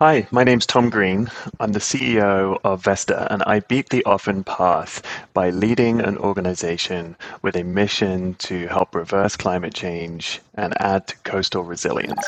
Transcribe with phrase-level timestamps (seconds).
[0.00, 1.30] Hi, my name's Tom Green.
[1.60, 5.00] I'm the CEO of Vesta, and I beat the often path
[5.34, 11.16] by leading an organization with a mission to help reverse climate change and add to
[11.18, 12.24] coastal resilience.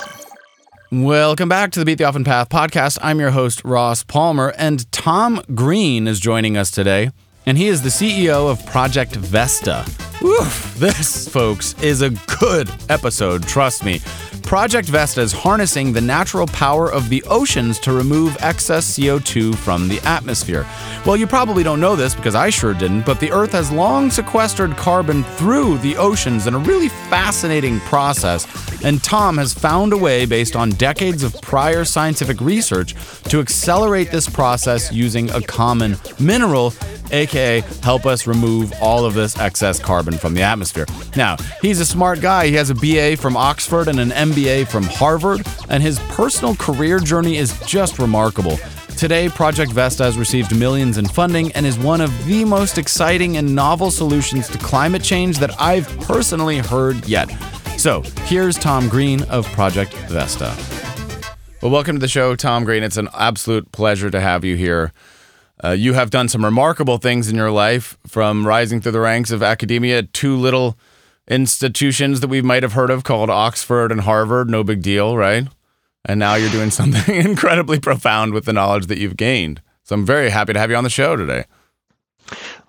[0.92, 2.98] Welcome back to the Beat the Often Path podcast.
[3.02, 7.10] I'm your host, Ross Palmer, and Tom Green is joining us today,
[7.46, 9.84] and he is the CEO of Project Vesta.
[10.22, 12.10] Oof, this, folks, is a
[12.40, 14.00] good episode, trust me.
[14.42, 19.88] Project Vesta is harnessing the natural power of the oceans to remove excess CO2 from
[19.88, 20.64] the atmosphere.
[21.04, 24.08] Well, you probably don't know this because I sure didn't, but the Earth has long
[24.08, 28.46] sequestered carbon through the oceans in a really fascinating process.
[28.84, 32.94] And Tom has found a way, based on decades of prior scientific research,
[33.24, 36.72] to accelerate this process using a common mineral
[37.12, 40.86] aka help us remove all of this excess carbon from the atmosphere.
[41.16, 42.46] Now, he's a smart guy.
[42.46, 46.98] He has a BA from Oxford and an MBA from Harvard, and his personal career
[47.00, 48.58] journey is just remarkable.
[48.96, 53.36] Today, Project Vesta has received millions in funding and is one of the most exciting
[53.36, 57.28] and novel solutions to climate change that I've personally heard yet.
[57.76, 60.56] So, here's Tom Green of Project Vesta.
[61.60, 62.82] Well, welcome to the show, Tom Green.
[62.82, 64.92] It's an absolute pleasure to have you here.
[65.62, 69.30] Uh, you have done some remarkable things in your life, from rising through the ranks
[69.30, 70.78] of academia at two little
[71.28, 74.50] institutions that we might have heard of called Oxford and Harvard.
[74.50, 75.46] No big deal, right?
[76.04, 79.62] And now you're doing something incredibly profound with the knowledge that you've gained.
[79.82, 81.44] So I'm very happy to have you on the show today.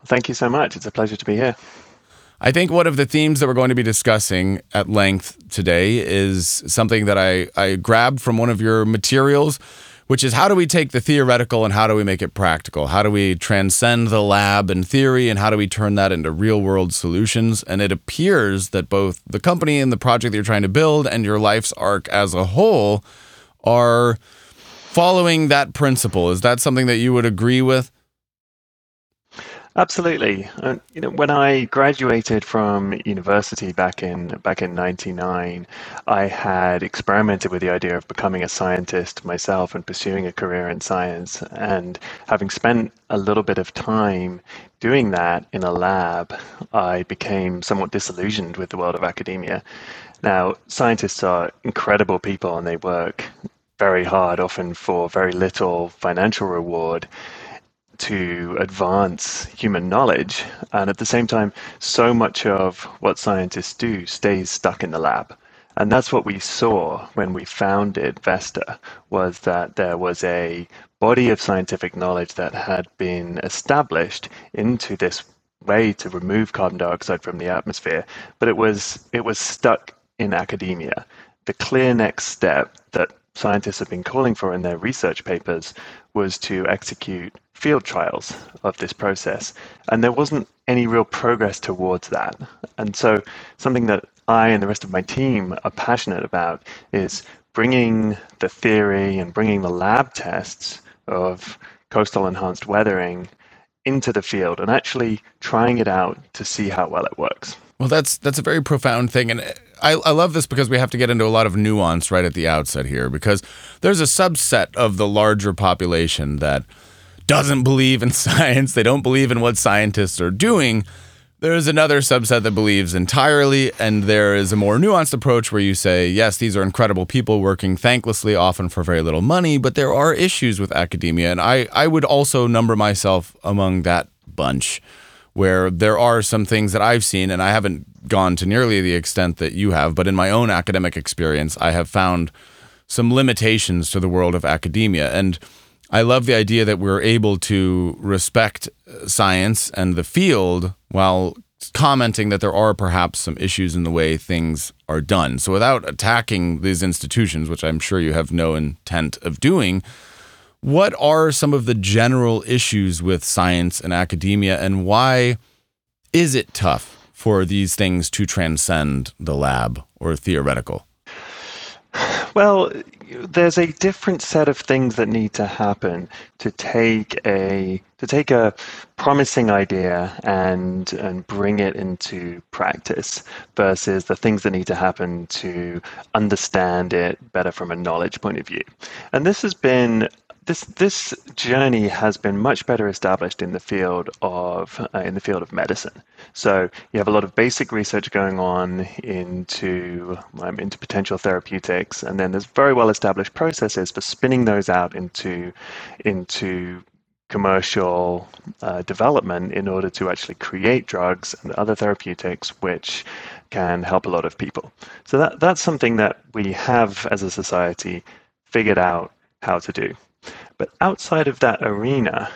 [0.06, 0.76] Thank you so much.
[0.76, 1.56] It's a pleasure to be here.
[2.40, 5.98] I think one of the themes that we're going to be discussing at length today
[5.98, 9.60] is something that I, I grabbed from one of your materials
[10.08, 12.88] which is how do we take the theoretical and how do we make it practical?
[12.88, 16.32] How do we transcend the lab and theory and how do we turn that into
[16.32, 17.62] real world solutions?
[17.64, 21.08] And it appears that both the company and the project that you're trying to build
[21.08, 23.04] and your life's arc as a whole
[23.66, 24.18] are
[24.56, 26.32] following that principle.
[26.32, 27.92] Is that something that you would agree with?
[29.78, 30.50] Absolutely.
[30.94, 35.66] You know, when I graduated from university back in back in '99,
[36.08, 40.68] I had experimented with the idea of becoming a scientist myself and pursuing a career
[40.68, 41.42] in science.
[41.52, 41.98] And
[42.28, 44.42] having spent a little bit of time
[44.82, 46.34] doing that in a lab,
[46.74, 49.64] I became somewhat disillusioned with the world of academia.
[50.24, 53.24] Now, scientists are incredible people and they work
[53.80, 57.08] very hard, often for very little financial reward
[58.00, 60.44] to advance human knowledge.
[60.74, 65.00] And at the same time, so much of what scientists do stays stuck in the
[65.00, 65.36] lab.
[65.78, 68.80] And that's what we saw when we founded Vesta
[69.12, 70.68] was that there was a
[71.00, 75.24] body of scientific knowledge that had been established into this
[75.66, 78.06] way to remove carbon dioxide from the atmosphere,
[78.40, 81.06] but it was it was stuck in academia.
[81.46, 85.74] The clear next step that scientists have been calling for in their research papers
[86.18, 88.34] was to execute field trials
[88.64, 89.54] of this process.
[89.92, 92.36] And there wasn't any real progress towards that.
[92.80, 93.22] And so,
[93.58, 97.24] something that I and the rest of my team are passionate about is
[97.54, 101.60] bringing the theory and bringing the lab tests of
[101.92, 103.30] coastal enhanced weathering
[103.86, 107.56] into the field and actually trying it out to see how well it works.
[107.80, 109.42] Well, that's that's a very profound thing, and
[109.82, 112.26] I, I love this because we have to get into a lot of nuance right
[112.26, 113.44] at the outset here, because
[113.82, 116.64] there's a subset of the larger population that
[117.28, 118.74] doesn't believe in science.
[118.74, 120.86] They don't believe in what scientists are doing.
[121.40, 125.76] There's another subset that believes entirely, and there is a more nuanced approach where you
[125.76, 129.94] say, yes, these are incredible people working thanklessly, often for very little money, but there
[129.94, 131.30] are issues with academia.
[131.30, 134.82] And I, I would also number myself among that bunch
[135.38, 138.96] where there are some things that I've seen, and I haven't gone to nearly the
[138.96, 142.32] extent that you have, but in my own academic experience, I have found
[142.88, 145.14] some limitations to the world of academia.
[145.14, 145.38] And
[145.92, 151.38] I love the idea that we're able to respect uh, science and the field while
[151.72, 155.38] commenting that there are perhaps some issues in the way things are done.
[155.38, 159.84] So, without attacking these institutions, which I'm sure you have no intent of doing,
[160.68, 165.38] what are some of the general issues with science and academia, and why
[166.12, 170.86] is it tough for these things to transcend the lab or theoretical?
[172.34, 172.70] Well,
[173.10, 176.10] there's a different set of things that need to happen
[176.40, 178.54] to take a to take a
[178.98, 183.24] promising idea and and bring it into practice
[183.56, 185.82] versus the things that need to happen to
[186.14, 188.64] understand it better from a knowledge point of view.
[189.14, 190.10] And this has been
[190.48, 195.20] this this journey has been much better established in the field of uh, in the
[195.20, 196.02] field of medicine.
[196.34, 202.02] So you have a lot of basic research going on into um, into potential therapeutics,
[202.02, 205.52] and then there's very well established processes for spinning those out into
[206.06, 206.84] into
[207.30, 208.28] commercial
[208.62, 213.04] uh, development in order to actually create drugs and other therapeutics which
[213.50, 214.72] can help a lot of people.
[215.06, 218.02] So that that's something that we have as a society
[218.46, 219.12] figured out
[219.42, 219.94] how to do.
[220.58, 222.30] But outside of that arena,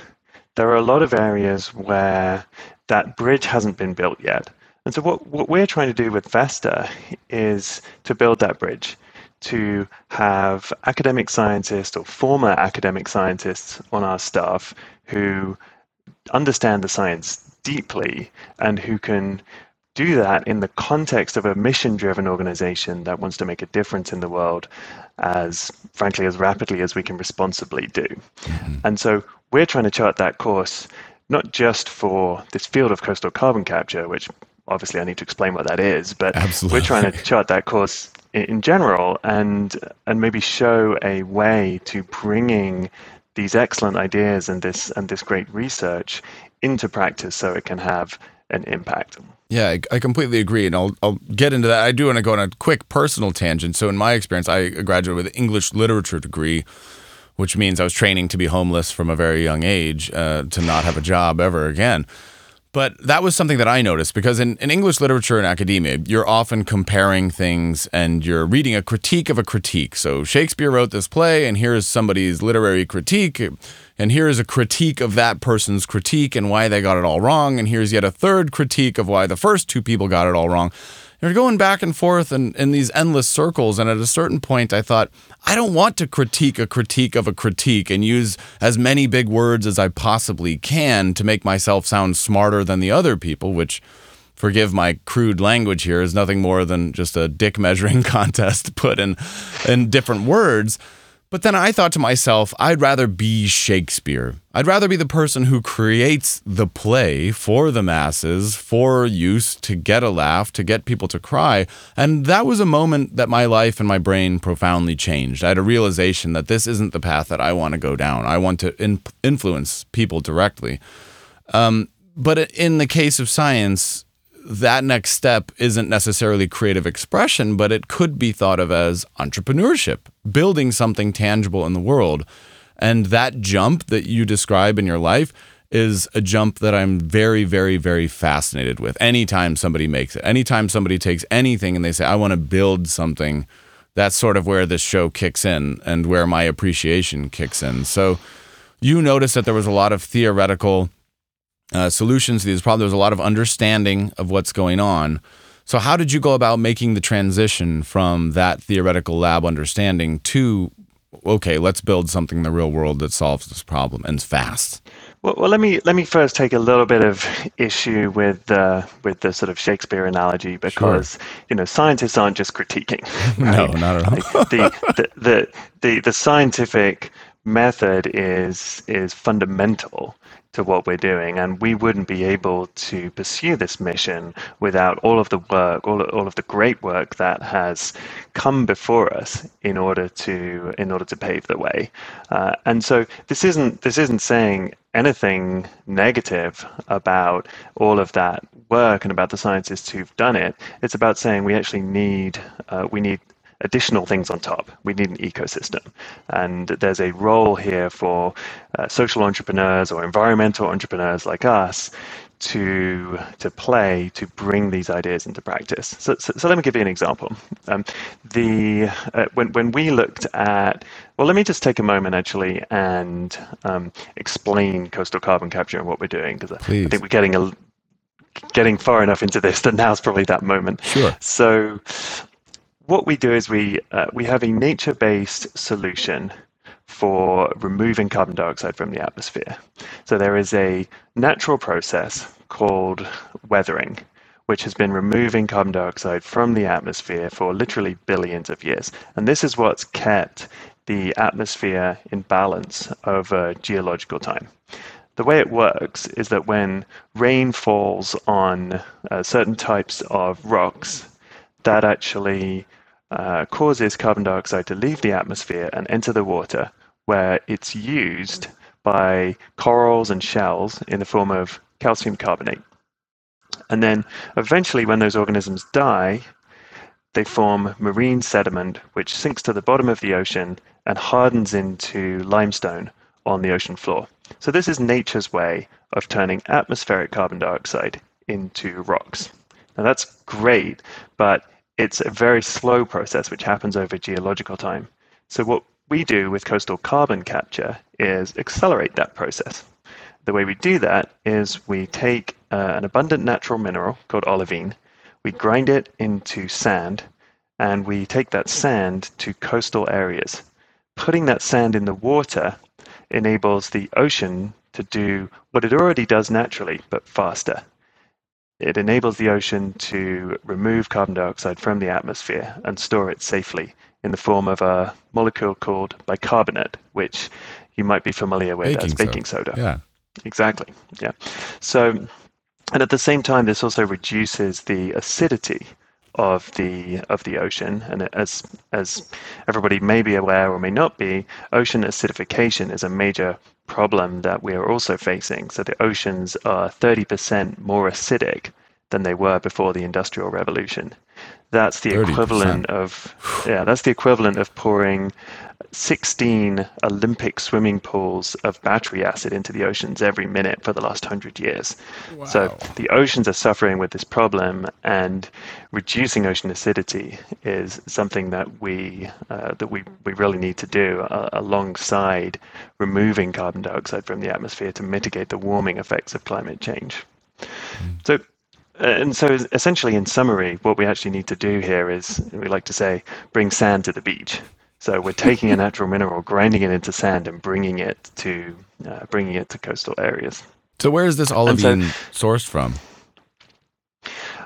[0.56, 2.46] there are a lot of areas where
[2.88, 4.50] that bridge hasn't been built yet.
[4.86, 6.90] And so what, what we're trying to do with Vesta
[7.30, 8.98] is to build that bridge,
[9.42, 14.74] to have academic scientists or former academic scientists on our staff
[15.06, 15.58] who
[16.32, 19.42] understand the science deeply and who can
[19.94, 23.66] do that in the context of a mission driven organization that wants to make a
[23.68, 24.68] difference in the world
[25.18, 28.08] as frankly as rapidly as we can responsibly do.
[28.42, 28.76] Mm-hmm.
[28.84, 30.88] And so we're trying to chart that course
[31.30, 34.28] not just for this field of coastal carbon capture, which
[34.68, 36.80] obviously I need to explain what that is, but Absolutely.
[36.80, 39.78] we're trying to chart that course in general and
[40.08, 42.90] and maybe show a way to bringing
[43.36, 46.22] these excellent ideas and this and this great research
[46.62, 49.18] into practice so it can have an impact.
[49.52, 51.84] Yeah, I, I, completely agree, and I'll I'll get into that.
[51.84, 53.76] I do want to go on a quick personal tangent.
[53.76, 56.64] So, in my experience, I graduated with an English literature degree,
[57.36, 60.62] which means I was training to be homeless from a very young age, uh, to
[60.62, 62.06] not have a job ever again.
[62.74, 66.28] But that was something that I noticed because in, in English literature and academia, you're
[66.28, 69.98] often comparing things and you're reading a critique of a critique.
[69.98, 73.42] So Shakespeare wrote this play, and here's somebody's literary critique,
[74.02, 77.60] and here's a critique of that person's critique and why they got it all wrong,
[77.60, 80.50] and here's yet a third critique of why the first two people got it all
[80.50, 80.72] wrong.
[81.22, 83.78] You're going back and forth in, in these endless circles.
[83.78, 85.12] And at a certain point, I thought,
[85.46, 89.30] I don't want to critique a critique of a critique and use as many big
[89.30, 93.84] words as I possibly can to make myself sound smarter than the other people, which,
[94.34, 99.00] forgive my crude language here, is nothing more than just a dick measuring contest put
[99.00, 99.16] in,
[99.70, 100.80] in different words.
[101.32, 104.36] But then I thought to myself, I'd rather be Shakespeare.
[104.54, 109.78] I'd rather be the person who creates the play for the masses, for use, to
[109.78, 111.68] get a laugh, to get people to cry.
[111.96, 115.42] And that was a moment that my life and my brain profoundly changed.
[115.42, 118.26] I had a realization that this isn't the path that I want to go down.
[118.26, 120.82] I want to in- influence people directly.
[121.54, 121.88] Um,
[122.18, 124.04] but in the case of science,
[124.44, 130.00] that next step isn't necessarily creative expression, but it could be thought of as entrepreneurship,
[130.30, 132.26] building something tangible in the world.
[132.78, 135.32] And that jump that you describe in your life
[135.70, 138.98] is a jump that I'm very, very, very fascinated with.
[139.00, 142.88] Anytime somebody makes it, anytime somebody takes anything and they say, I want to build
[142.88, 143.48] something,
[143.96, 147.86] that's sort of where this show kicks in and where my appreciation kicks in.
[147.86, 148.20] So
[148.82, 150.90] you noticed that there was a lot of theoretical
[151.72, 152.82] uh, solutions to these problems.
[152.82, 155.22] There's a lot of understanding of what's going on.
[155.66, 160.72] So, how did you go about making the transition from that theoretical lab understanding to,
[161.26, 164.82] okay, let's build something in the real world that solves this problem and fast?
[165.22, 167.26] Well, well, let me let me first take a little bit of
[167.58, 171.22] issue with the with the sort of Shakespeare analogy because sure.
[171.50, 173.08] you know scientists aren't just critiquing.
[173.38, 173.56] Right?
[173.56, 174.44] No, not at all.
[174.46, 175.48] the, the, the
[175.82, 177.12] the the scientific
[177.46, 180.16] method is is fundamental
[180.54, 181.40] to what we're doing.
[181.40, 186.02] And we wouldn't be able to pursue this mission without all of the work, all,
[186.02, 187.94] all of the great work that has
[188.34, 191.90] come before us in order to in order to pave the way.
[192.30, 199.06] Uh, and so this isn't this isn't saying anything negative about all of that work
[199.06, 200.56] and about the scientists who've done it.
[200.82, 202.40] It's about saying we actually need
[202.70, 203.20] uh, we need
[203.62, 204.72] additional things on top.
[204.84, 205.86] We need an ecosystem.
[206.30, 208.34] And there's a role here for
[208.78, 211.92] uh, social entrepreneurs or environmental entrepreneurs like us
[212.42, 215.96] to to play to bring these ideas into practice.
[216.00, 217.32] So, so, so let me give you an example.
[217.68, 217.86] Um,
[218.34, 220.84] the uh, when when we looked at
[221.18, 225.88] well, let me just take a moment actually and um, explain coastal carbon capture and
[225.88, 227.52] what we're doing because I think we're getting a
[228.54, 230.84] getting far enough into this that now's probably that moment.
[230.84, 231.16] Sure.
[231.20, 231.80] So
[232.88, 236.32] what we do is we uh, we have a nature-based solution
[236.88, 239.58] for removing carbon dioxide from the atmosphere.
[240.06, 243.08] So there is a natural process called
[243.48, 243.98] weathering,
[244.48, 248.92] which has been removing carbon dioxide from the atmosphere for literally billions of years.
[249.16, 250.48] And this is what's kept
[250.86, 254.48] the atmosphere in balance over geological time.
[255.16, 256.86] The way it works is that when
[257.16, 261.08] rain falls on uh, certain types of rocks,
[261.64, 262.66] that actually
[263.12, 266.72] uh, causes carbon dioxide to leave the atmosphere and enter the water,
[267.06, 268.48] where it's used
[268.84, 272.62] by corals and shells in the form of calcium carbonate.
[273.70, 274.06] And then
[274.38, 276.22] eventually, when those organisms die,
[277.14, 282.20] they form marine sediment, which sinks to the bottom of the ocean and hardens into
[282.20, 282.92] limestone
[283.26, 284.08] on the ocean floor.
[284.40, 289.30] So, this is nature's way of turning atmospheric carbon dioxide into rocks.
[289.78, 290.82] Now, that's great,
[291.18, 291.44] but
[291.78, 294.88] it's a very slow process which happens over geological time.
[295.30, 299.64] So, what we do with coastal carbon capture is accelerate that process.
[300.26, 304.76] The way we do that is we take uh, an abundant natural mineral called olivine,
[305.24, 307.04] we grind it into sand,
[307.60, 310.44] and we take that sand to coastal areas.
[310.96, 312.56] Putting that sand in the water
[313.10, 317.64] enables the ocean to do what it already does naturally, but faster.
[318.62, 323.74] It enables the ocean to remove carbon dioxide from the atmosphere and store it safely
[324.04, 327.30] in the form of a molecule called bicarbonate, which
[327.76, 329.06] you might be familiar with Baking as soda.
[329.06, 329.54] baking soda.
[329.58, 329.78] Yeah.
[330.26, 330.74] Exactly.
[331.00, 331.12] Yeah.
[331.60, 332.08] So,
[332.72, 335.66] and at the same time, this also reduces the acidity
[336.16, 337.84] of the of the ocean.
[337.88, 339.10] And as as
[339.48, 343.38] everybody may be aware or may not be, ocean acidification is a major
[343.72, 345.50] problem that we are also facing.
[345.50, 348.52] So the oceans are 30% more acidic
[348.90, 350.94] than they were before the Industrial Revolution.
[351.52, 352.10] That's the 30%.
[352.10, 353.16] equivalent of
[353.48, 355.12] yeah, that's the equivalent of pouring
[355.72, 361.06] 16 Olympic swimming pools of battery acid into the oceans every minute for the last
[361.06, 361.76] 100 years.
[362.26, 365.30] So the oceans are suffering with this problem, and
[365.72, 371.02] reducing ocean acidity is something that we uh, that we, we really need to do
[371.02, 372.40] uh, alongside
[372.80, 377.06] removing carbon dioxide from the atmosphere to mitigate the warming effects of climate change.
[378.06, 378.16] So.
[378.16, 382.48] uh, And so, essentially, in summary, what we actually need to do here is we
[382.48, 383.04] like to say,
[383.34, 384.42] bring sand to the beach.
[384.82, 388.56] So we're taking a natural mineral, grinding it into sand, and bringing it to
[388.88, 390.42] uh, bringing it to coastal areas.
[390.80, 392.74] So where is this so- olivine sourced from?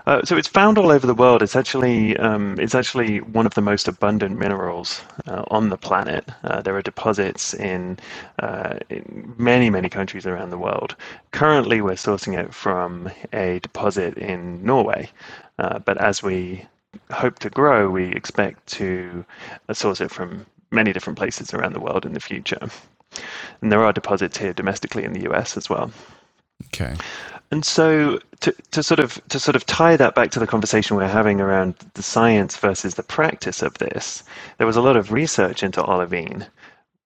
[0.06, 1.42] Uh, so it's found all over the world.
[1.42, 6.28] It's actually um, it's actually one of the most abundant minerals uh, on the planet.
[6.44, 7.98] Uh, there are deposits in,
[8.40, 10.98] uh, in many many countries around the world.
[11.32, 15.10] Currently, we're sourcing it from a deposit in Norway,
[15.60, 16.66] uh, but as we
[17.12, 19.26] hope to grow, we expect to
[19.74, 22.70] source it from many different places around the world in the future.
[23.62, 25.92] And there are deposits here domestically in the US as well.
[26.68, 26.96] Okay.
[27.52, 30.98] And so to, to sort of to sort of tie that back to the conversation
[30.98, 34.24] we're having around the science versus the practice of this,
[34.58, 36.48] there was a lot of research into olivine,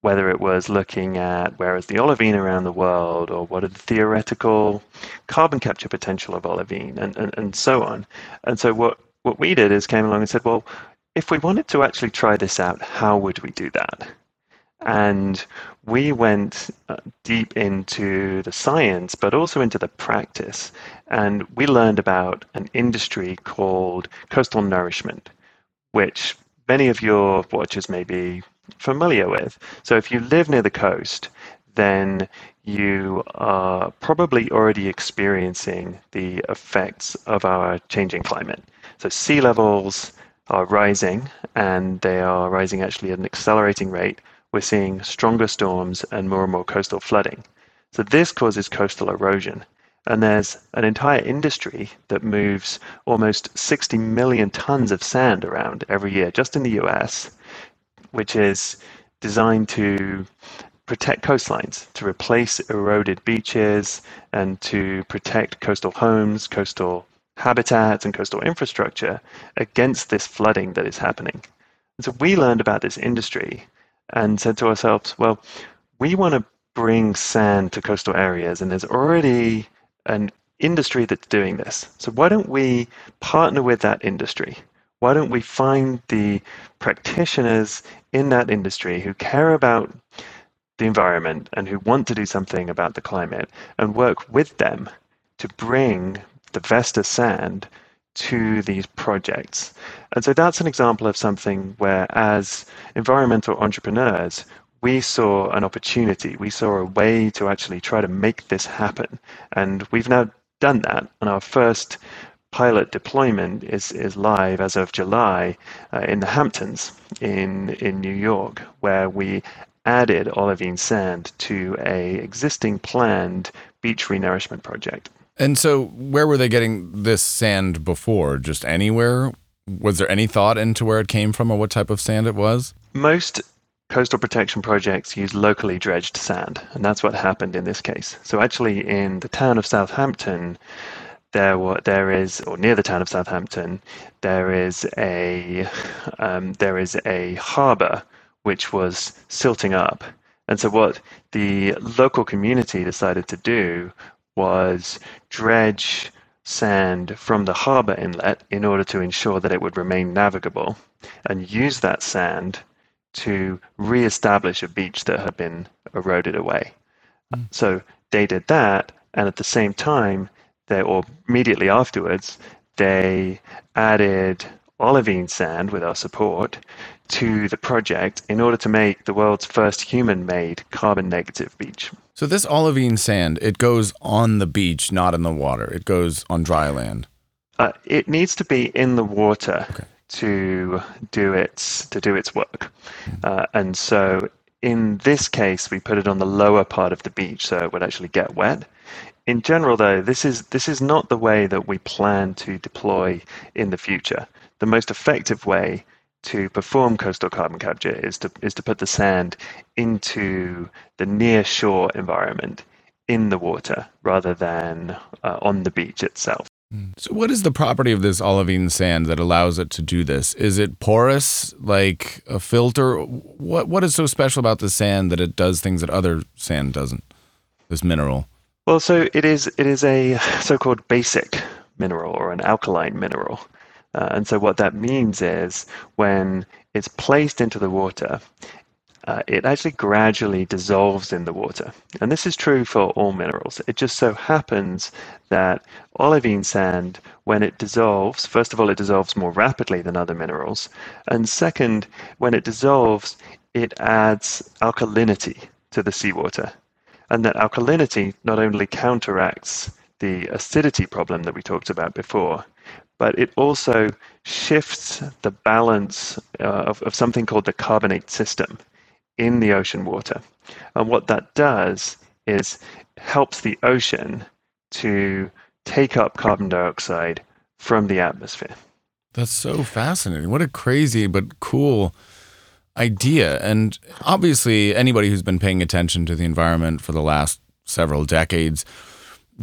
[0.00, 3.68] whether it was looking at where is the olivine around the world or what are
[3.68, 4.82] the theoretical
[5.26, 8.06] carbon capture potential of olivine and, and, and so on.
[8.44, 10.64] And so what, what we did is came along and said, well,
[11.14, 14.08] if we wanted to actually try this out, how would we do that?
[14.82, 15.44] And
[15.84, 20.72] we went uh, deep into the science, but also into the practice.
[21.08, 25.28] And we learned about an industry called coastal nourishment,
[25.92, 26.36] which
[26.68, 28.42] many of your watchers may be
[28.78, 29.58] familiar with.
[29.82, 31.28] So if you live near the coast,
[31.74, 32.28] then
[32.64, 38.62] you are probably already experiencing the effects of our changing climate.
[39.00, 40.12] So sea levels
[40.48, 44.20] are rising, and they are rising actually at an accelerating rate.
[44.52, 47.44] We're seeing stronger storms and more and more coastal flooding.
[47.92, 49.64] So this causes coastal erosion.
[50.06, 56.12] And there's an entire industry that moves almost 60 million tons of sand around every
[56.12, 57.30] year just in the US,
[58.10, 58.76] which is
[59.20, 60.26] designed to
[60.84, 64.02] protect coastlines, to replace eroded beaches,
[64.34, 67.06] and to protect coastal homes, coastal
[67.40, 69.20] habitats, and coastal infrastructure
[69.56, 71.42] against this flooding that is happening.
[71.98, 73.64] And so we learned about this industry
[74.10, 75.42] and said to ourselves, well,
[75.98, 76.44] we want to
[76.74, 79.66] bring sand to coastal areas, and there's already
[80.06, 81.88] an industry that's doing this.
[81.98, 82.86] So why don't we
[83.20, 84.56] partner with that industry?
[85.00, 86.40] Why don't we find the
[86.78, 87.82] practitioners
[88.12, 89.90] in that industry who care about
[90.78, 94.88] the environment and who want to do something about the climate and work with them
[95.38, 96.18] to bring
[96.52, 97.66] the Vesta sand
[98.14, 99.72] to these projects.
[100.12, 102.66] And so that's an example of something where, as
[102.96, 104.44] environmental entrepreneurs,
[104.82, 106.36] we saw an opportunity.
[106.36, 109.18] We saw a way to actually try to make this happen.
[109.52, 111.06] And we've now done that.
[111.20, 111.98] And our first
[112.50, 115.56] pilot deployment is, is live as of July
[115.92, 119.42] uh, in the Hamptons in, in New York, where we
[119.86, 123.50] added olivine sand to a existing planned
[123.82, 125.10] beach renourishment project.
[125.40, 128.36] And so, where were they getting this sand before?
[128.36, 129.32] Just anywhere?
[129.66, 132.34] Was there any thought into where it came from or what type of sand it
[132.34, 132.74] was?
[132.92, 133.40] Most
[133.88, 138.18] coastal protection projects use locally dredged sand, and that's what happened in this case.
[138.22, 140.58] So actually, in the town of Southampton,
[141.32, 143.80] there were, there is, or near the town of Southampton,
[144.20, 145.66] there is a
[146.18, 148.02] um, there is a harbour
[148.42, 150.04] which was silting up,
[150.48, 151.00] and so what
[151.32, 153.90] the local community decided to do
[154.36, 156.10] was dredge
[156.44, 160.76] sand from the harbour inlet in order to ensure that it would remain navigable,
[161.26, 162.60] and use that sand
[163.12, 166.72] to re-establish a beach that had been eroded away.
[167.34, 167.46] Mm.
[167.50, 170.28] So they did that, and at the same time,
[170.66, 172.38] they, or immediately afterwards,
[172.76, 173.40] they
[173.74, 174.44] added
[174.80, 176.58] olivine sand with our support
[177.08, 181.90] to the project in order to make the world's first human-made carbon negative beach.
[182.14, 185.64] So this olivine sand, it goes on the beach, not in the water.
[185.64, 187.06] It goes on dry land.
[187.58, 189.84] Uh, it needs to be in the water okay.
[190.08, 192.72] to do its to do its work,
[193.04, 193.20] mm-hmm.
[193.22, 194.30] uh, and so
[194.62, 197.72] in this case, we put it on the lower part of the beach, so it
[197.72, 198.64] would actually get wet.
[199.26, 203.20] In general, though, this is this is not the way that we plan to deploy
[203.54, 204.26] in the future.
[204.60, 205.84] The most effective way
[206.22, 209.36] to perform coastal carbon capture is to is to put the sand
[209.76, 212.64] into the near shore environment
[213.08, 216.46] in the water rather than uh, on the beach itself.
[216.72, 216.90] Hmm.
[216.96, 220.34] So, what is the property of this olivine sand that allows it to do this?
[220.34, 222.98] Is it porous, like a filter?
[222.98, 226.72] What What is so special about the sand that it does things that other sand
[226.72, 227.02] doesn't?
[227.68, 228.28] This mineral.
[228.66, 229.48] Well, so it is.
[229.58, 231.42] It is a so-called basic
[231.78, 233.40] mineral or an alkaline mineral.
[233.94, 235.66] Uh, and so what that means is
[235.96, 238.20] when it's placed into the water,
[239.08, 241.72] uh, it actually gradually dissolves in the water.
[242.00, 243.60] And this is true for all minerals.
[243.66, 244.92] It just so happens
[245.30, 245.64] that
[245.98, 250.68] olivine sand, when it dissolves, first of all, it dissolves more rapidly than other minerals.
[251.08, 251.86] And second,
[252.18, 253.16] when it dissolves,
[253.54, 256.52] it adds alkalinity to the seawater.
[257.10, 262.44] And that alkalinity not only counteracts the acidity problem that we talked about before,
[263.00, 263.88] but it also
[264.24, 268.58] shifts the balance uh, of, of something called the carbonate system
[269.16, 270.20] in the ocean water.
[270.76, 272.58] And what that does is
[272.98, 274.22] helps the ocean
[274.72, 275.30] to
[275.64, 277.22] take up carbon dioxide
[277.58, 278.54] from the atmosphere.
[279.14, 280.28] That's so fascinating.
[280.28, 281.94] What a crazy but cool
[282.76, 283.40] idea.
[283.40, 288.66] And obviously, anybody who's been paying attention to the environment for the last several decades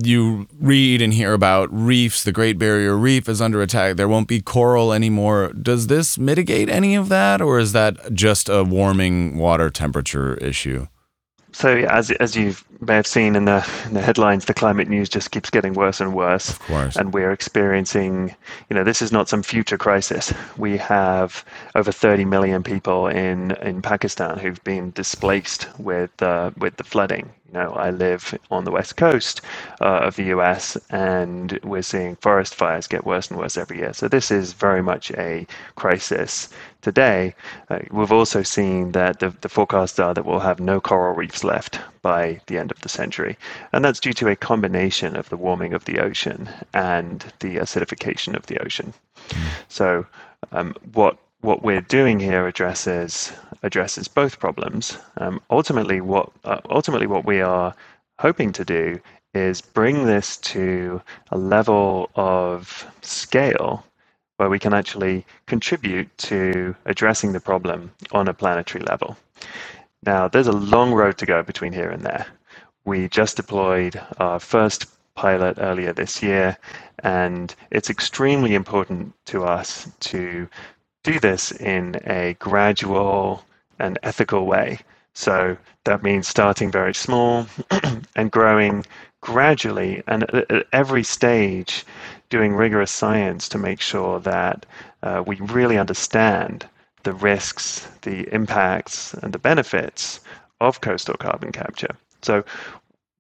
[0.04, 3.96] you read and hear about reefs, the Great Barrier Reef is under attack.
[3.96, 5.52] There won't be coral anymore.
[5.54, 10.88] Does this mitigate any of that, or is that just a warming water temperature issue?
[11.54, 15.10] So, as as you may have seen in the in the headlines, the climate news
[15.10, 16.50] just keeps getting worse and worse.
[16.52, 16.96] Of course.
[16.96, 18.36] And we're experiencing,
[18.70, 20.34] you know, this is not some future crisis.
[20.58, 26.76] We have over 30 million people in in Pakistan who've been displaced with uh, with
[26.76, 27.34] the flooding.
[27.48, 29.42] You know, I live on the west coast
[29.80, 30.78] uh, of the U.S.
[30.90, 33.94] and we're seeing forest fires get worse and worse every year.
[33.94, 36.50] So this is very much a crisis
[36.82, 37.36] today.
[37.70, 41.44] Uh, we've also seen that the, the forecasts are that we'll have no coral reefs
[41.44, 43.38] left by the end of the century,
[43.72, 48.36] and that's due to a combination of the warming of the ocean and the acidification
[48.36, 48.94] of the ocean.
[49.70, 50.06] So,
[50.52, 53.32] um, what what we're doing here addresses
[53.64, 54.98] addresses both problems.
[55.18, 57.74] Um, ultimately, what uh, ultimately what we are
[58.20, 59.00] hoping to do
[59.34, 63.86] is bring this to a level of scale
[64.38, 69.18] where we can actually contribute to addressing the problem on a planetary level.
[70.04, 72.26] Now, there's a long road to go between here and there.
[72.86, 76.58] We just deployed our first pilot earlier this year,
[77.04, 80.48] and it's extremely important to us to
[81.08, 83.42] do this in a gradual
[83.80, 84.80] and ethical way.
[85.14, 87.48] So that means starting very small
[88.18, 88.86] and growing
[89.22, 91.86] gradually and at every stage
[92.30, 94.66] doing rigorous science to make sure that
[95.02, 96.68] uh, we really understand
[97.04, 100.20] the risks, the impacts, and the benefits
[100.60, 101.96] of coastal carbon capture.
[102.22, 102.44] So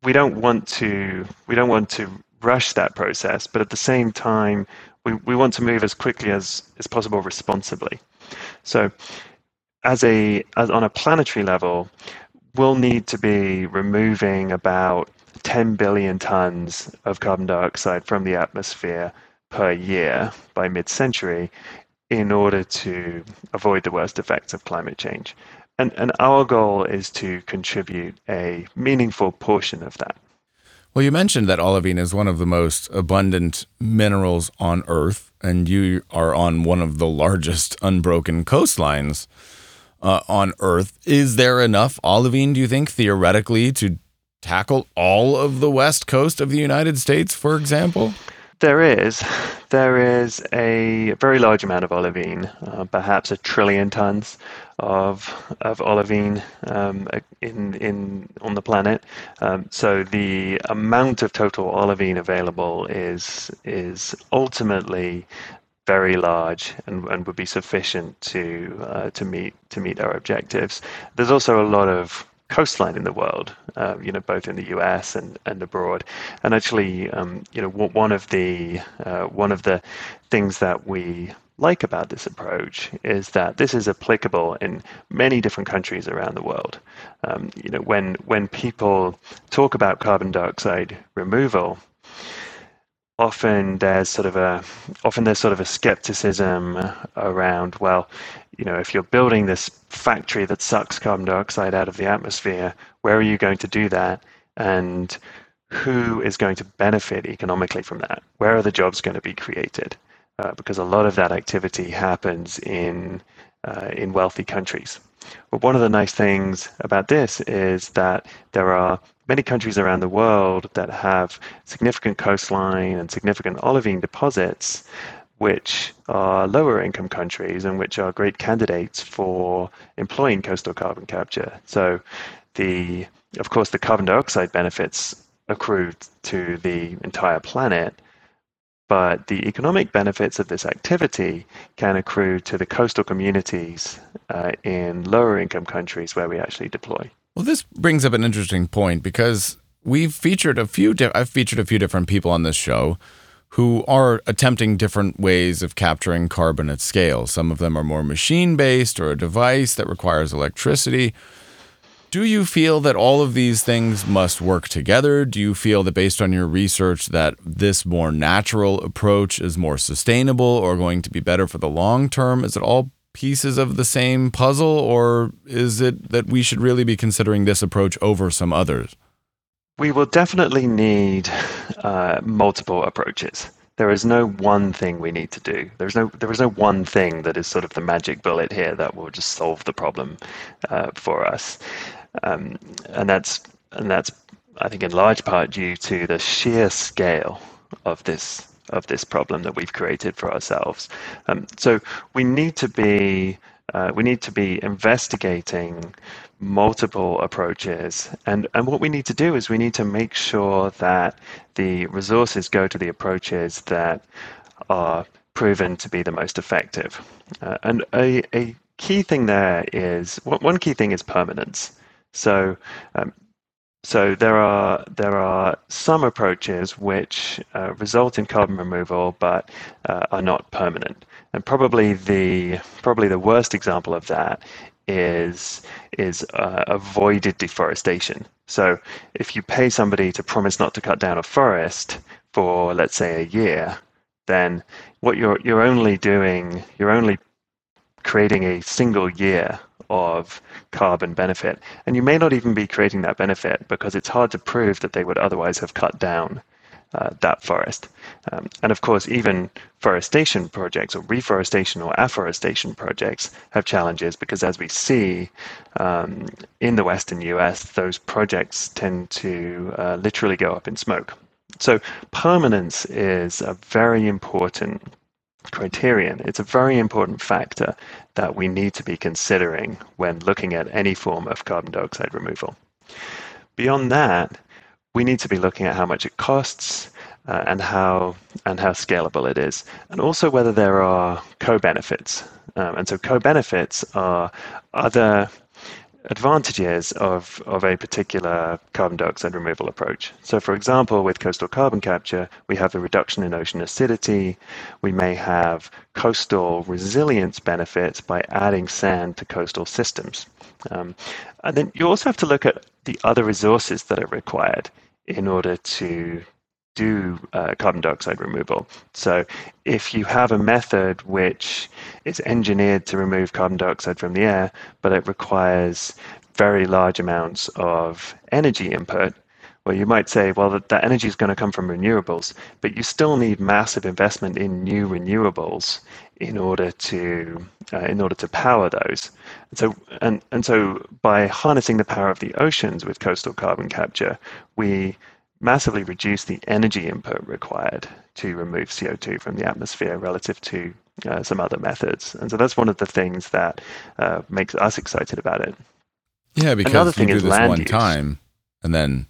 [0.03, 4.11] we don't want to we don't want to rush that process, but at the same
[4.11, 4.67] time
[5.07, 7.97] we, we want to move as quickly as, as possible responsibly.
[8.63, 8.91] So,
[9.85, 11.89] as a as on a planetary level,
[12.55, 15.09] we'll need to be removing about
[15.43, 19.13] 10 billion tons of carbon dioxide from the atmosphere
[19.49, 21.49] per year by mid-century
[22.09, 25.37] in order to avoid the worst effects of climate change.
[25.79, 30.17] And, and our goal is to contribute a meaningful portion of that.
[30.97, 35.69] Well, you mentioned that olivine is one of the most abundant minerals on Earth, and
[35.69, 39.27] you are on one of the largest unbroken coastlines
[40.01, 40.97] uh, on Earth.
[41.05, 43.99] Is there enough olivine, do you think, theoretically, to
[44.41, 48.15] tackle all of the west coast of the United States, for example?
[48.59, 49.23] There is.
[49.69, 54.39] There is a very large amount of olivine, uh, perhaps a trillion tons
[54.79, 55.29] of
[55.61, 57.07] of olivine um,
[57.41, 59.03] in in on the planet.
[59.41, 65.27] Um, so the amount of total olivine available is is ultimately
[65.85, 70.81] very large and, and would be sufficient to uh, to meet to meet our objectives.
[71.15, 74.67] There's also a lot of coastline in the world, uh, you know, both in the
[74.69, 75.15] U.S.
[75.15, 76.03] and, and abroad.
[76.43, 79.81] And actually, um, you know, one of the uh, one of the
[80.29, 85.67] things that we like about this approach is that this is applicable in many different
[85.67, 86.79] countries around the world.
[87.23, 91.77] Um, you know, when when people talk about carbon dioxide removal,
[93.19, 94.63] often there's sort of a
[95.03, 96.77] often there's sort of a skepticism
[97.15, 98.07] around well
[98.57, 102.73] you know if you're building this factory that sucks carbon dioxide out of the atmosphere
[103.07, 104.21] where are you going to do that?
[104.57, 105.17] And
[105.69, 108.21] who is going to benefit economically from that?
[108.39, 109.95] Where are the jobs going to be created?
[110.39, 113.21] Uh, because a lot of that activity happens in
[113.63, 114.99] uh, in wealthy countries.
[115.51, 119.99] But one of the nice things about this is that there are many countries around
[119.99, 124.87] the world that have significant coastline and significant olivine deposits,
[125.37, 131.59] which are lower income countries and which are great candidates for employing coastal carbon capture.
[131.65, 131.99] So,
[132.55, 133.05] the
[133.39, 135.15] of course, the carbon dioxide benefits
[135.49, 135.91] accrue
[136.23, 138.01] to the entire planet,
[138.87, 145.03] but the economic benefits of this activity can accrue to the coastal communities uh, in
[145.03, 147.11] lower income countries where we actually deploy.
[147.37, 150.95] Well, this brings up an interesting point because we've featured a few.
[150.95, 152.97] Di- I've featured a few different people on this show
[153.49, 157.27] who are attempting different ways of capturing carbon at scale.
[157.27, 161.13] Some of them are more machine based or a device that requires electricity.
[162.09, 165.23] Do you feel that all of these things must work together?
[165.23, 169.77] Do you feel that based on your research that this more natural approach is more
[169.77, 172.43] sustainable or going to be better for the long term?
[172.43, 176.83] Is it all pieces of the same puzzle, or is it that we should really
[176.83, 178.95] be considering this approach over some others?
[179.79, 181.27] We will definitely need
[181.79, 183.49] uh, multiple approaches.
[183.77, 185.69] There is no one thing we need to do.
[185.79, 188.75] There's no there is no one thing that is sort of the magic bullet here
[188.75, 190.17] that will just solve the problem
[190.69, 191.57] uh, for us,
[192.21, 194.11] um, and that's and that's
[194.59, 197.41] I think in large part due to the sheer scale
[197.83, 200.89] of this of this problem that we've created for ourselves.
[201.27, 201.79] Um, so
[202.13, 203.37] we need to be
[203.73, 205.93] uh, we need to be investigating
[206.39, 208.09] multiple approaches.
[208.25, 211.19] And and what we need to do is we need to make sure that
[211.55, 214.03] the resources go to the approaches that
[214.69, 217.01] are proven to be the most effective.
[217.41, 221.73] Uh, and a, a key thing there is one key thing is permanence.
[222.13, 222.57] So
[222.95, 223.13] um,
[223.83, 229.49] so there are there are some approaches which uh, result in carbon removal but
[229.85, 234.43] uh, are not permanent, and probably the probably the worst example of that
[234.87, 235.61] is
[235.97, 238.25] is uh, avoided deforestation.
[238.47, 238.79] So
[239.13, 241.99] if you pay somebody to promise not to cut down a forest
[242.33, 243.77] for let's say a year,
[244.25, 244.63] then
[245.01, 247.17] what you're you're only doing you're only
[248.03, 249.59] creating a single year
[249.89, 251.59] of carbon benefit.
[251.85, 254.93] And you may not even be creating that benefit because it's hard to prove that
[254.93, 256.41] they would otherwise have cut down
[256.93, 257.89] uh, that forest.
[258.31, 264.43] Um, and of course, even forestation projects or reforestation or afforestation projects have challenges because,
[264.43, 265.29] as we see
[265.77, 266.27] um,
[266.61, 271.17] in the Western US, those projects tend to uh, literally go up in smoke.
[271.59, 271.79] So,
[272.11, 274.81] permanence is a very important
[275.51, 276.21] criterion.
[276.25, 277.75] It's a very important factor
[278.15, 282.55] that we need to be considering when looking at any form of carbon dioxide removal.
[283.55, 284.37] Beyond that,
[284.93, 286.89] we need to be looking at how much it costs
[287.27, 292.23] uh, and how and how scalable it is, and also whether there are co-benefits.
[292.55, 294.31] Um, and so co-benefits are
[294.73, 295.29] other
[296.09, 300.13] advantages of, of a particular carbon dioxide removal approach.
[300.23, 304.37] So, for example, with coastal carbon capture, we have the reduction in ocean acidity.
[304.81, 310.25] We may have coastal resilience benefits by adding sand to coastal systems.
[310.71, 310.95] Um,
[311.43, 314.69] and then you also have to look at the other resources that are required
[315.07, 316.23] in order to
[316.77, 318.67] do uh, carbon dioxide removal.
[318.93, 319.25] So,
[319.65, 321.69] if you have a method which
[322.05, 325.95] is engineered to remove carbon dioxide from the air, but it requires
[326.35, 329.13] very large amounts of energy input,
[329.65, 332.77] Well, you might say, well, that, that energy is going to come from renewables, but
[332.77, 335.81] you still need massive investment in new renewables
[336.21, 339.11] in order to uh, in order to power those.
[339.51, 343.69] And so and and so by harnessing the power of the oceans with coastal carbon
[343.69, 344.17] capture,
[344.55, 344.97] we
[345.39, 350.73] massively reduce the energy input required to remove CO2 from the atmosphere relative to
[351.05, 352.15] uh, some other methods.
[352.15, 353.61] And so that's one of the things that
[353.99, 355.55] uh, makes us excited about it.
[356.35, 357.69] Yeah, because Another thing you do is this one use.
[357.69, 358.19] time
[358.63, 359.07] and then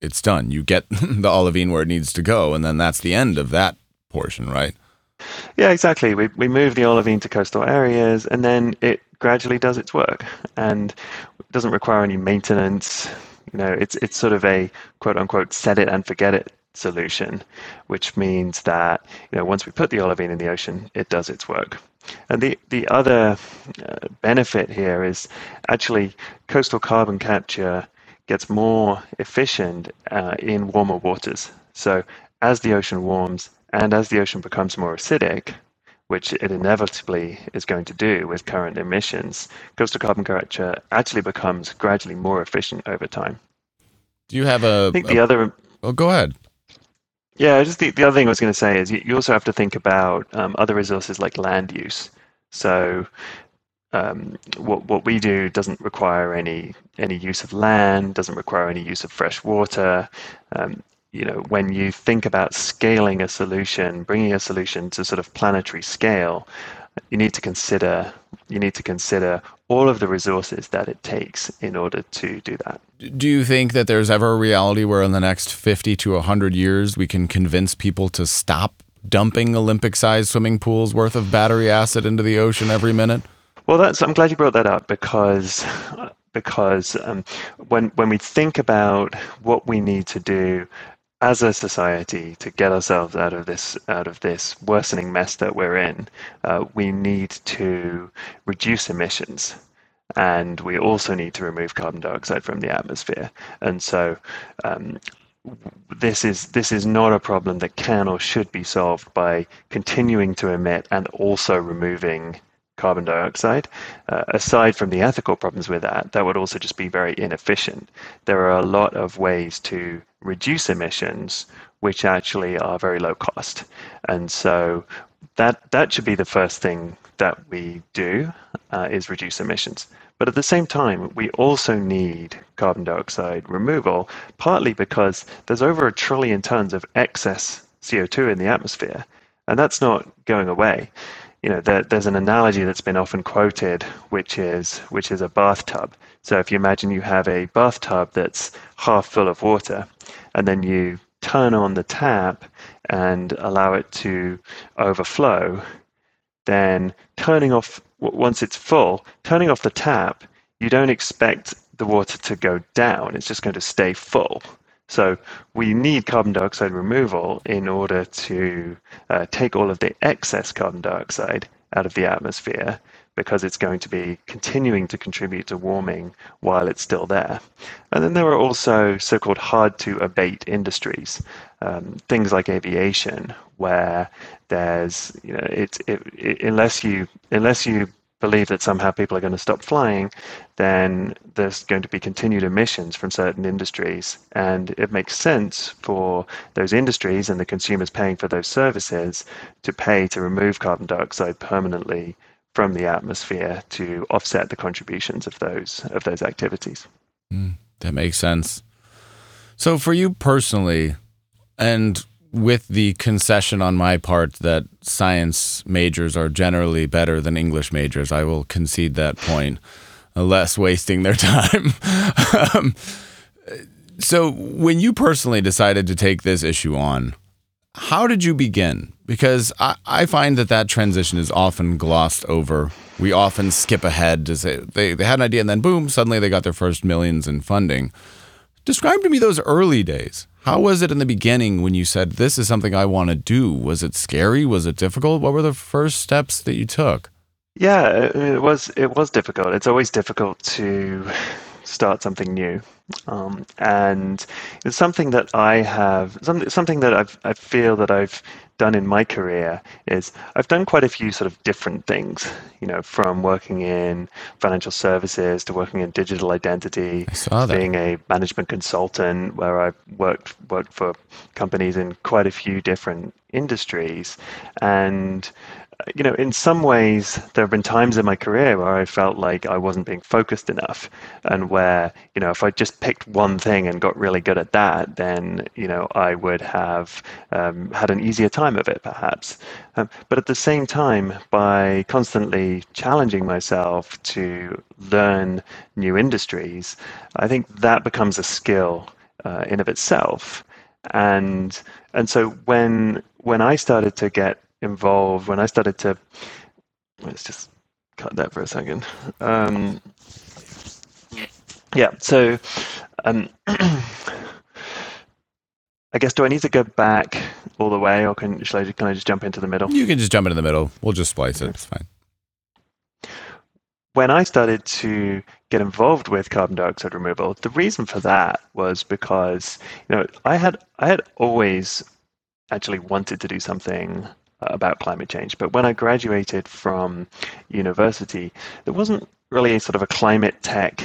[0.00, 0.50] it's done.
[0.50, 3.50] You get the olivine where it needs to go, and then that's the end of
[3.50, 3.76] that
[4.10, 4.74] portion, right?
[5.56, 6.14] Yeah, exactly.
[6.14, 10.24] We, we move the olivine to coastal areas, and then it gradually does its work
[10.56, 10.94] and
[11.52, 13.08] doesn't require any maintenance.
[13.52, 17.42] You know, it's it's sort of a quote unquote set it and forget it solution,
[17.86, 21.28] which means that you know once we put the olivine in the ocean, it does
[21.28, 21.78] its work.
[22.28, 23.36] And the the other
[23.84, 25.28] uh, benefit here is
[25.68, 26.14] actually
[26.48, 27.86] coastal carbon capture
[28.26, 31.50] gets more efficient uh, in warmer waters.
[31.72, 32.02] So
[32.42, 35.54] as the ocean warms and as the ocean becomes more acidic,
[36.08, 41.72] which it inevitably is going to do with current emissions, coastal carbon capture actually becomes
[41.72, 43.38] gradually more efficient over time.
[44.28, 44.88] Do you have a?
[44.88, 45.52] I think a, the other.
[45.82, 46.34] Oh, go ahead.
[47.36, 49.14] Yeah, I just the, the other thing I was going to say is you, you
[49.14, 52.10] also have to think about um, other resources like land use.
[52.50, 53.06] So
[53.92, 58.82] um, what what we do doesn't require any any use of land, doesn't require any
[58.82, 60.08] use of fresh water.
[60.52, 60.82] Um,
[61.16, 65.32] you know, when you think about scaling a solution, bringing a solution to sort of
[65.34, 66.46] planetary scale,
[67.10, 68.12] you need to consider
[68.48, 72.56] you need to consider all of the resources that it takes in order to do
[72.58, 72.80] that.
[73.16, 76.54] Do you think that there's ever a reality where in the next 50 to 100
[76.54, 82.06] years we can convince people to stop dumping Olympic-sized swimming pools worth of battery acid
[82.06, 83.22] into the ocean every minute?
[83.66, 85.64] Well, that's I'm glad you brought that up because
[86.32, 87.24] because um,
[87.68, 90.68] when when we think about what we need to do
[91.26, 95.56] as a society to get ourselves out of this out of this worsening mess that
[95.56, 96.06] we're in,
[96.44, 98.08] uh, we need to
[98.44, 99.56] reduce emissions,
[100.14, 103.28] and we also need to remove carbon dioxide from the atmosphere.
[103.60, 104.16] And so,
[104.62, 105.00] um,
[105.98, 110.32] this is this is not a problem that can or should be solved by continuing
[110.36, 112.40] to emit and also removing
[112.76, 113.68] carbon dioxide.
[114.08, 117.88] Uh, aside from the ethical problems with that, that would also just be very inefficient.
[118.26, 121.46] There are a lot of ways to reduce emissions
[121.80, 123.64] which actually are very low cost.
[124.08, 124.84] And so
[125.36, 128.32] that that should be the first thing that we do
[128.70, 129.86] uh, is reduce emissions.
[130.18, 134.08] But at the same time, we also need carbon dioxide removal,
[134.38, 139.04] partly because there's over a trillion tons of excess CO2 in the atmosphere,
[139.46, 140.90] and that's not going away
[141.46, 145.28] you know, there, there's an analogy that's been often quoted, which is which is a
[145.28, 145.94] bathtub.
[146.22, 149.86] So if you imagine you have a bathtub that's half full of water,
[150.34, 152.44] and then you turn on the tap
[152.90, 154.40] and allow it to
[154.78, 155.62] overflow,
[156.46, 160.24] then turning off once it's full, turning off the tap,
[160.58, 163.14] you don't expect the water to go down.
[163.14, 164.42] It's just going to stay full.
[164.88, 165.16] So
[165.54, 168.76] we need carbon dioxide removal in order to
[169.10, 172.80] uh, take all of the excess carbon dioxide out of the atmosphere
[173.16, 177.40] because it's going to be continuing to contribute to warming while it's still there.
[177.90, 181.22] And then there are also so-called hard to abate industries,
[181.62, 184.08] um, things like aviation, where
[184.48, 187.88] there's you know it's it, it, unless you unless you
[188.20, 190.10] believe that somehow people are going to stop flying,
[190.56, 194.18] then there's going to be continued emissions from certain industries.
[194.32, 199.24] And it makes sense for those industries and the consumers paying for those services
[199.62, 202.16] to pay to remove carbon dioxide permanently
[202.54, 206.88] from the atmosphere to offset the contributions of those of those activities.
[207.30, 208.62] Mm, that makes sense.
[209.56, 210.96] So for you personally,
[211.58, 212.02] and
[212.32, 218.12] with the concession on my part that science majors are generally better than English majors,
[218.12, 219.58] I will concede that point,
[220.14, 221.74] less wasting their time.
[222.54, 222.74] um,
[223.98, 227.14] so, when you personally decided to take this issue on,
[227.74, 228.92] how did you begin?
[229.06, 232.72] Because I, I find that that transition is often glossed over.
[232.98, 236.18] We often skip ahead to say they, they had an idea and then boom, suddenly
[236.18, 237.92] they got their first millions in funding.
[238.64, 240.26] Describe to me those early days.
[240.46, 243.16] How was it in the beginning when you said, This is something I want to
[243.16, 243.52] do?
[243.52, 244.46] Was it scary?
[244.46, 245.20] Was it difficult?
[245.20, 247.10] What were the first steps that you took?
[247.56, 249.48] Yeah, it was it was difficult.
[249.54, 251.04] It's always difficult to
[251.64, 252.60] start something new.
[253.08, 254.24] Um, and
[254.64, 258.22] it's something that I have, something, something that I've, I feel that I've
[258.58, 262.66] done in my career is I've done quite a few sort of different things, you
[262.66, 267.06] know, from working in financial services to working in digital identity,
[267.48, 270.94] being a management consultant where I've worked worked for
[271.34, 274.16] companies in quite a few different industries.
[274.62, 275.30] And
[275.94, 279.18] you know, in some ways, there have been times in my career where I felt
[279.18, 280.88] like I wasn't being focused enough,
[281.24, 284.52] and where, you know, if I just picked one thing and got really good at
[284.52, 289.38] that, then, you know, I would have um, had an easier time of it, perhaps.
[289.76, 295.42] Um, but at the same time, by constantly challenging myself to learn
[295.76, 296.76] new industries,
[297.16, 298.88] I think that becomes a skill
[299.24, 300.42] uh, in of itself.
[300.92, 301.60] And
[301.94, 305.96] and so when when I started to get involved when I started to.
[307.02, 307.50] Let's just
[307.96, 308.86] cut that for a second.
[309.20, 309.80] Um,
[311.74, 312.38] yeah, so
[313.04, 313.82] um, I
[315.98, 317.16] guess do I need to go back
[317.58, 319.70] all the way, or can I, can I just jump into the middle?
[319.70, 320.70] You can just jump into the middle.
[320.82, 321.50] We'll just splice it.
[321.50, 321.86] It's fine.
[323.94, 328.82] When I started to get involved with carbon dioxide removal, the reason for that was
[328.82, 331.82] because you know I had I had always
[332.50, 334.06] actually wanted to do something
[334.52, 335.38] about climate change.
[335.38, 337.06] But when I graduated from
[337.48, 338.32] university,
[338.64, 340.82] there wasn't really a sort of a climate tech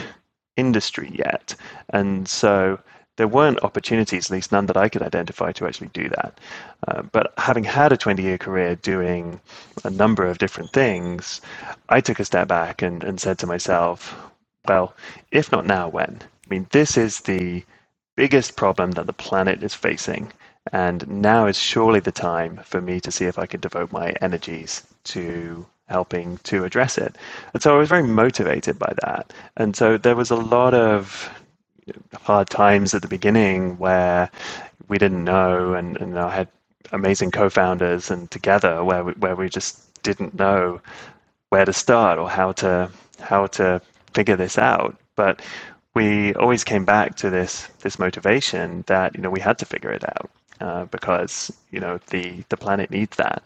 [0.58, 1.56] industry yet.
[1.90, 2.80] And so
[3.18, 6.40] there weren't opportunities, at least none that I could identify, to actually do that.
[6.88, 9.40] Uh, but having had a 20 year career doing
[9.84, 11.42] a number of different things,
[11.90, 14.16] I took a step back and, and said to myself,
[14.68, 14.96] well,
[15.32, 16.20] if not now, when?
[16.24, 17.64] I mean, this is the
[18.16, 20.32] biggest problem that the planet is facing.
[20.72, 24.12] And now is surely the time for me to see if I can devote my
[24.22, 27.18] energies to helping to address it.
[27.54, 29.34] And so I was very motivated by that.
[29.58, 31.30] And so there was a lot of
[32.14, 34.30] hard times at the beginning where
[34.88, 36.48] we didn't know, and, and I had
[36.92, 40.80] amazing co-founders, and together where we, where we just didn't know
[41.50, 43.82] where to start or how to how to
[44.14, 44.96] figure this out.
[45.16, 45.42] But
[45.94, 49.92] we always came back to this this motivation that you know we had to figure
[49.92, 50.30] it out
[50.62, 53.44] uh, because you know the the planet needs that.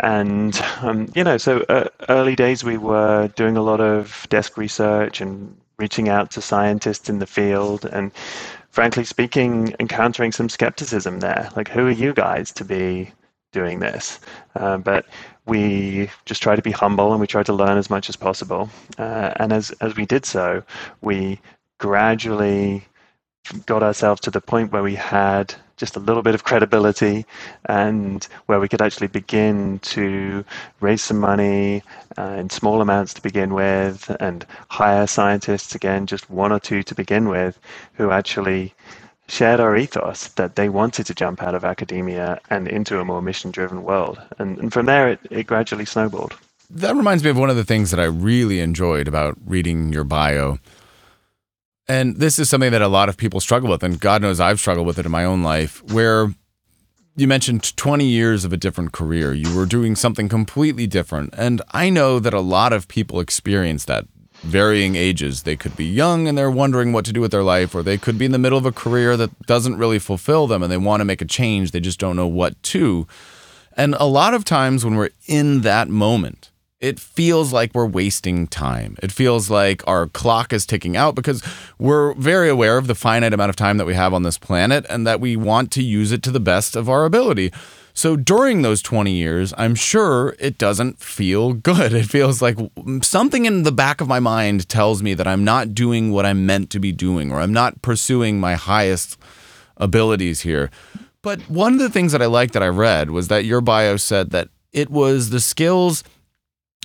[0.00, 4.56] And um, you know, so uh, early days we were doing a lot of desk
[4.56, 8.12] research and reaching out to scientists in the field, and
[8.70, 11.48] frankly speaking, encountering some skepticism there.
[11.56, 13.10] Like, who are you guys to be
[13.52, 14.20] doing this?
[14.56, 15.06] Uh, but
[15.46, 18.68] we just try to be humble and we try to learn as much as possible.
[18.98, 20.62] Uh, and as as we did so,
[21.02, 21.40] we
[21.78, 22.84] gradually
[23.66, 27.26] got ourselves to the point where we had just a little bit of credibility
[27.66, 30.44] and where we could actually begin to
[30.80, 31.82] raise some money
[32.16, 36.82] uh, in small amounts to begin with and hire scientists again just one or two
[36.82, 37.58] to begin with
[37.94, 38.72] who actually
[39.26, 43.22] shared our ethos that they wanted to jump out of academia and into a more
[43.22, 44.20] mission driven world.
[44.38, 46.36] And, and from there it, it gradually snowballed.
[46.70, 50.04] That reminds me of one of the things that i really enjoyed about reading your
[50.04, 50.58] bio
[51.88, 53.82] and this is something that a lot of people struggle with.
[53.82, 56.32] And God knows I've struggled with it in my own life, where
[57.16, 59.32] you mentioned 20 years of a different career.
[59.32, 61.34] You were doing something completely different.
[61.36, 64.06] And I know that a lot of people experience that
[64.42, 65.42] varying ages.
[65.42, 67.96] They could be young and they're wondering what to do with their life, or they
[67.96, 70.76] could be in the middle of a career that doesn't really fulfill them and they
[70.76, 71.70] want to make a change.
[71.70, 73.06] They just don't know what to.
[73.76, 76.50] And a lot of times when we're in that moment,
[76.84, 78.98] it feels like we're wasting time.
[79.02, 81.42] It feels like our clock is ticking out because
[81.78, 84.84] we're very aware of the finite amount of time that we have on this planet
[84.90, 87.50] and that we want to use it to the best of our ability.
[87.94, 91.94] So during those 20 years, I'm sure it doesn't feel good.
[92.04, 92.58] It feels like
[93.00, 96.44] something in the back of my mind tells me that I'm not doing what I'm
[96.44, 99.16] meant to be doing or I'm not pursuing my highest
[99.78, 100.70] abilities here.
[101.22, 103.96] But one of the things that I liked that I read was that your bio
[103.96, 106.04] said that it was the skills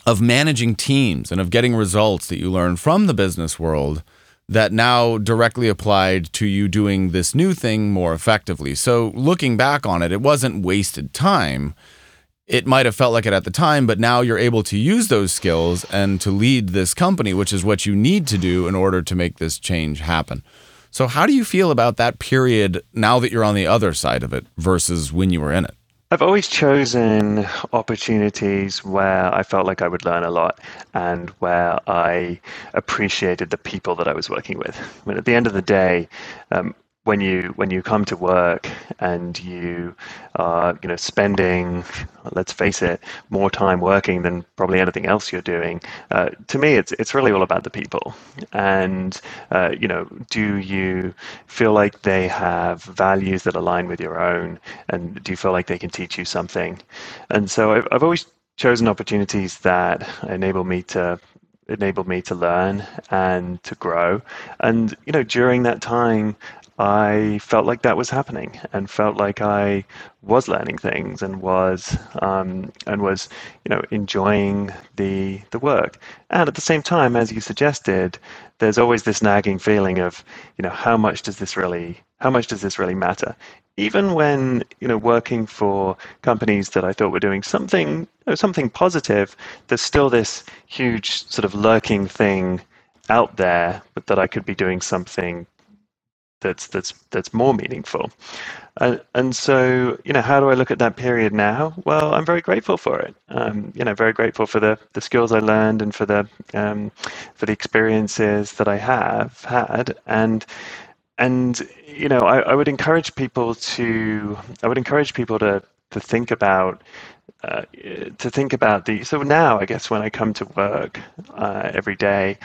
[0.06, 4.04] of managing teams and of getting results that you learn from the business world
[4.50, 8.74] that now directly applied to you doing this new thing more effectively.
[8.74, 11.76] So, looking back on it, it wasn't wasted time.
[12.48, 15.08] It might have felt like it at the time, but now you're able to use
[15.08, 18.74] those skills and to lead this company, which is what you need to do in
[18.74, 20.42] order to make this change happen.
[20.90, 24.24] So, how do you feel about that period now that you're on the other side
[24.24, 25.76] of it versus when you were in it?
[26.12, 30.60] I've always chosen opportunities where I felt like I would learn a lot
[30.96, 32.40] and where I
[32.74, 34.76] appreciated the people that I was working with.
[34.80, 36.10] I mean, at the end of the day,
[36.50, 36.74] um,
[37.10, 38.70] when you when you come to work
[39.00, 39.96] and you
[40.36, 41.84] are you know spending
[42.34, 45.82] let's face it more time working than probably anything else you're doing
[46.12, 48.14] uh, to me it's it's really all about the people.
[48.54, 49.20] And
[49.58, 51.16] uh, you know do you
[51.48, 54.60] feel like they have values that align with your own?
[54.90, 56.80] And do you feel like they can teach you something?
[57.32, 58.26] And so I've, I've always
[58.58, 61.20] chosen opportunities that enable me to
[61.70, 64.22] enabled me to learn and to grow.
[64.60, 66.36] And you know, during that time,
[66.80, 69.84] I felt like that was happening, and felt like I
[70.22, 73.28] was learning things, and was um, and was
[73.66, 76.00] you know enjoying the the work.
[76.30, 78.18] And at the same time, as you suggested,
[78.60, 80.24] there's always this nagging feeling of
[80.58, 83.36] you know how much does this really how much does this really matter?
[83.76, 88.36] Even when you know working for companies that I thought were doing something you know,
[88.36, 89.36] something positive,
[89.68, 92.62] there's still this huge sort of lurking thing
[93.10, 95.46] out there, but that I could be doing something
[96.42, 98.12] that's that's that's more meaningful.
[98.78, 101.74] And and so you know, how do I look at that period now?
[101.86, 103.16] Well, I'm very grateful for it.
[103.30, 106.92] Um, you know, very grateful for the the skills I learned and for the um,
[107.36, 110.46] for the experiences that I have had and
[111.18, 115.62] and you know, I, I would encourage people to I would encourage people to
[115.92, 116.82] to think about
[117.44, 117.64] uh,
[118.18, 121.00] to think about the so now I guess when I come to work
[121.36, 122.38] uh, every day,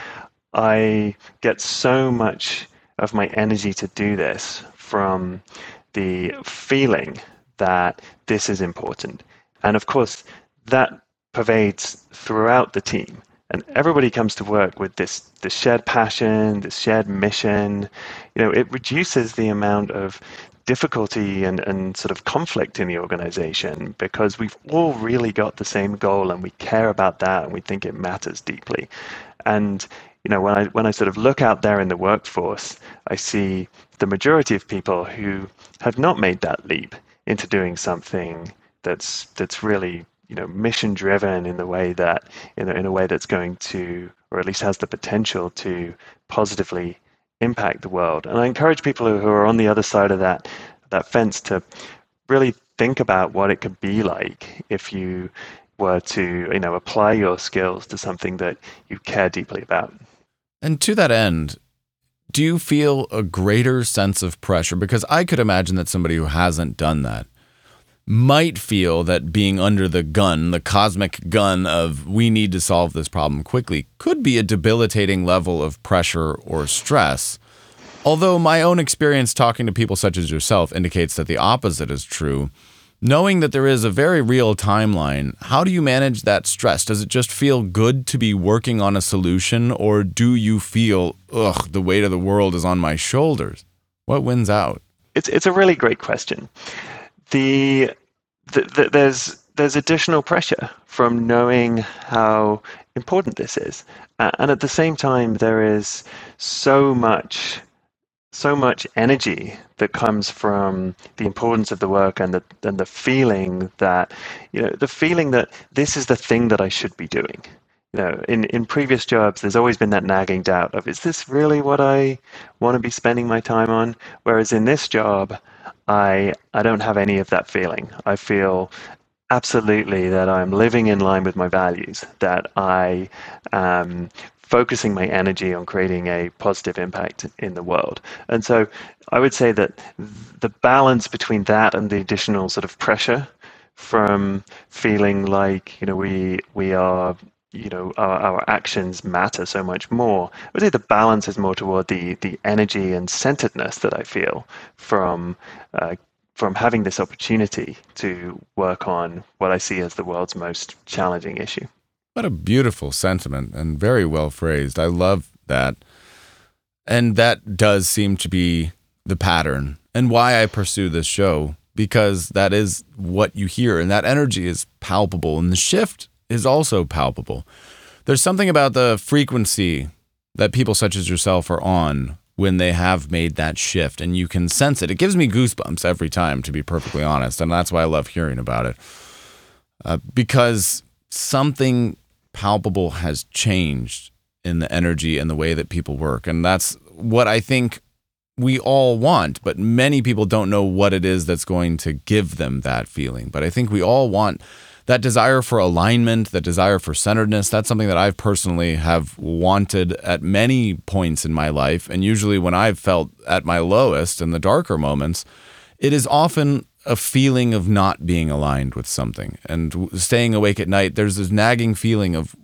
[0.53, 2.69] I get so much
[2.99, 5.43] of my energy to do this from
[5.95, 7.19] the feeling
[7.59, 9.23] that this is important.
[9.63, 10.25] And of course,
[10.67, 10.91] that
[11.33, 13.23] pervades throughout the team.
[13.51, 17.89] And everybody comes to work with this, this shared passion, this shared mission.
[18.35, 20.21] You know, it reduces the amount of
[20.67, 25.65] difficulty and, and sort of conflict in the organization because we've all really got the
[25.65, 28.89] same goal and we care about that and we think it matters deeply.
[29.45, 29.87] And
[30.25, 33.17] you know, when I when I sort of look out there in the workforce, I
[33.17, 33.69] see
[34.01, 35.49] the majority of people who
[35.81, 36.95] have not made that leap
[37.27, 38.53] into doing something
[38.85, 42.25] that's that's really you know mission driven in the way that
[42.57, 45.95] in a, in a way that's going to or at least has the potential to
[46.29, 46.99] positively
[47.41, 48.27] impact the world.
[48.27, 50.49] And I encourage people who are on the other side of that
[50.91, 51.63] that fence to
[52.29, 55.31] really think about what it could be like if you
[55.79, 58.59] were to you know apply your skills to something that
[58.91, 59.95] you care deeply about.
[60.65, 61.59] And to that end,
[62.33, 64.77] do you feel a greater sense of pressure?
[64.77, 67.27] Because I could imagine that somebody who hasn't done that
[68.07, 72.95] might feel that being under the gun, the cosmic gun of we need to solve
[72.95, 77.39] this problem quickly, could be a debilitating level of pressure or stress.
[78.03, 82.05] Although my own experience talking to people such as yourself indicates that the opposite is
[82.05, 82.49] true.
[83.01, 86.85] Knowing that there is a very real timeline, how do you manage that stress?
[86.85, 91.17] Does it just feel good to be working on a solution, or do you feel,
[91.33, 93.65] ugh, the weight of the world is on my shoulders?
[94.07, 94.81] What wins out?
[95.15, 96.49] It's it's a really great question.
[97.31, 97.91] The,
[98.53, 102.63] the, the there's there's additional pressure from knowing how
[102.97, 103.85] important this is,
[104.19, 106.05] uh, and at the same time there is
[106.39, 107.61] so much
[108.35, 112.87] so much energy that comes from the importance of the work and the and the
[112.87, 114.13] feeling that
[114.53, 117.43] you know the feeling that this is the thing that I should be doing.
[117.93, 121.29] You know, in, in previous jobs, there's always been that nagging doubt of is this
[121.29, 122.19] really what I
[122.59, 123.95] want to be spending my time on?
[124.25, 125.39] Whereas in this job,
[125.87, 127.89] I I don't have any of that feeling.
[128.05, 128.71] I feel
[129.31, 133.09] absolutely that I'm living in line with my values, that I
[133.53, 134.11] am
[134.45, 138.01] focusing my energy on creating a positive impact in the world.
[138.29, 138.67] And so
[139.11, 139.81] I would say that
[140.41, 143.27] the balance between that and the additional sort of pressure
[143.75, 147.17] from feeling like, you know, we we are
[147.53, 150.31] you know our, our actions matter so much more.
[150.33, 154.03] I would say the balance is more toward the the energy and centeredness that I
[154.03, 155.37] feel from
[155.73, 155.97] uh,
[156.35, 161.37] from having this opportunity to work on what I see as the world's most challenging
[161.37, 161.67] issue.
[162.15, 164.79] What a beautiful sentiment and very well phrased.
[164.79, 165.77] I love that.
[166.87, 168.71] And that does seem to be
[169.05, 173.91] the pattern and why I pursue this show because that is what you hear and
[173.91, 177.45] that energy is palpable and the shift is also palpable.
[178.05, 179.89] There's something about the frequency
[180.37, 184.29] that people such as yourself are on when they have made that shift and you
[184.29, 184.91] can sense it.
[184.91, 187.41] It gives me goosebumps every time, to be perfectly honest.
[187.41, 188.77] And that's why I love hearing about it.
[189.85, 191.97] Uh, because something
[192.35, 194.11] palpable has changed
[194.45, 196.27] in the energy and the way that people work.
[196.27, 197.81] And that's what I think
[198.37, 202.37] we all want, but many people don't know what it is that's going to give
[202.37, 203.29] them that feeling.
[203.29, 204.43] But I think we all want
[204.87, 207.49] that desire for alignment, that desire for centeredness.
[207.49, 211.89] That's something that I've personally have wanted at many points in my life.
[211.89, 215.25] And usually when I've felt at my lowest in the darker moments,
[215.79, 220.69] it is often a feeling of not being aligned with something and staying awake at
[220.69, 220.95] night.
[220.95, 222.35] There's this nagging feeling of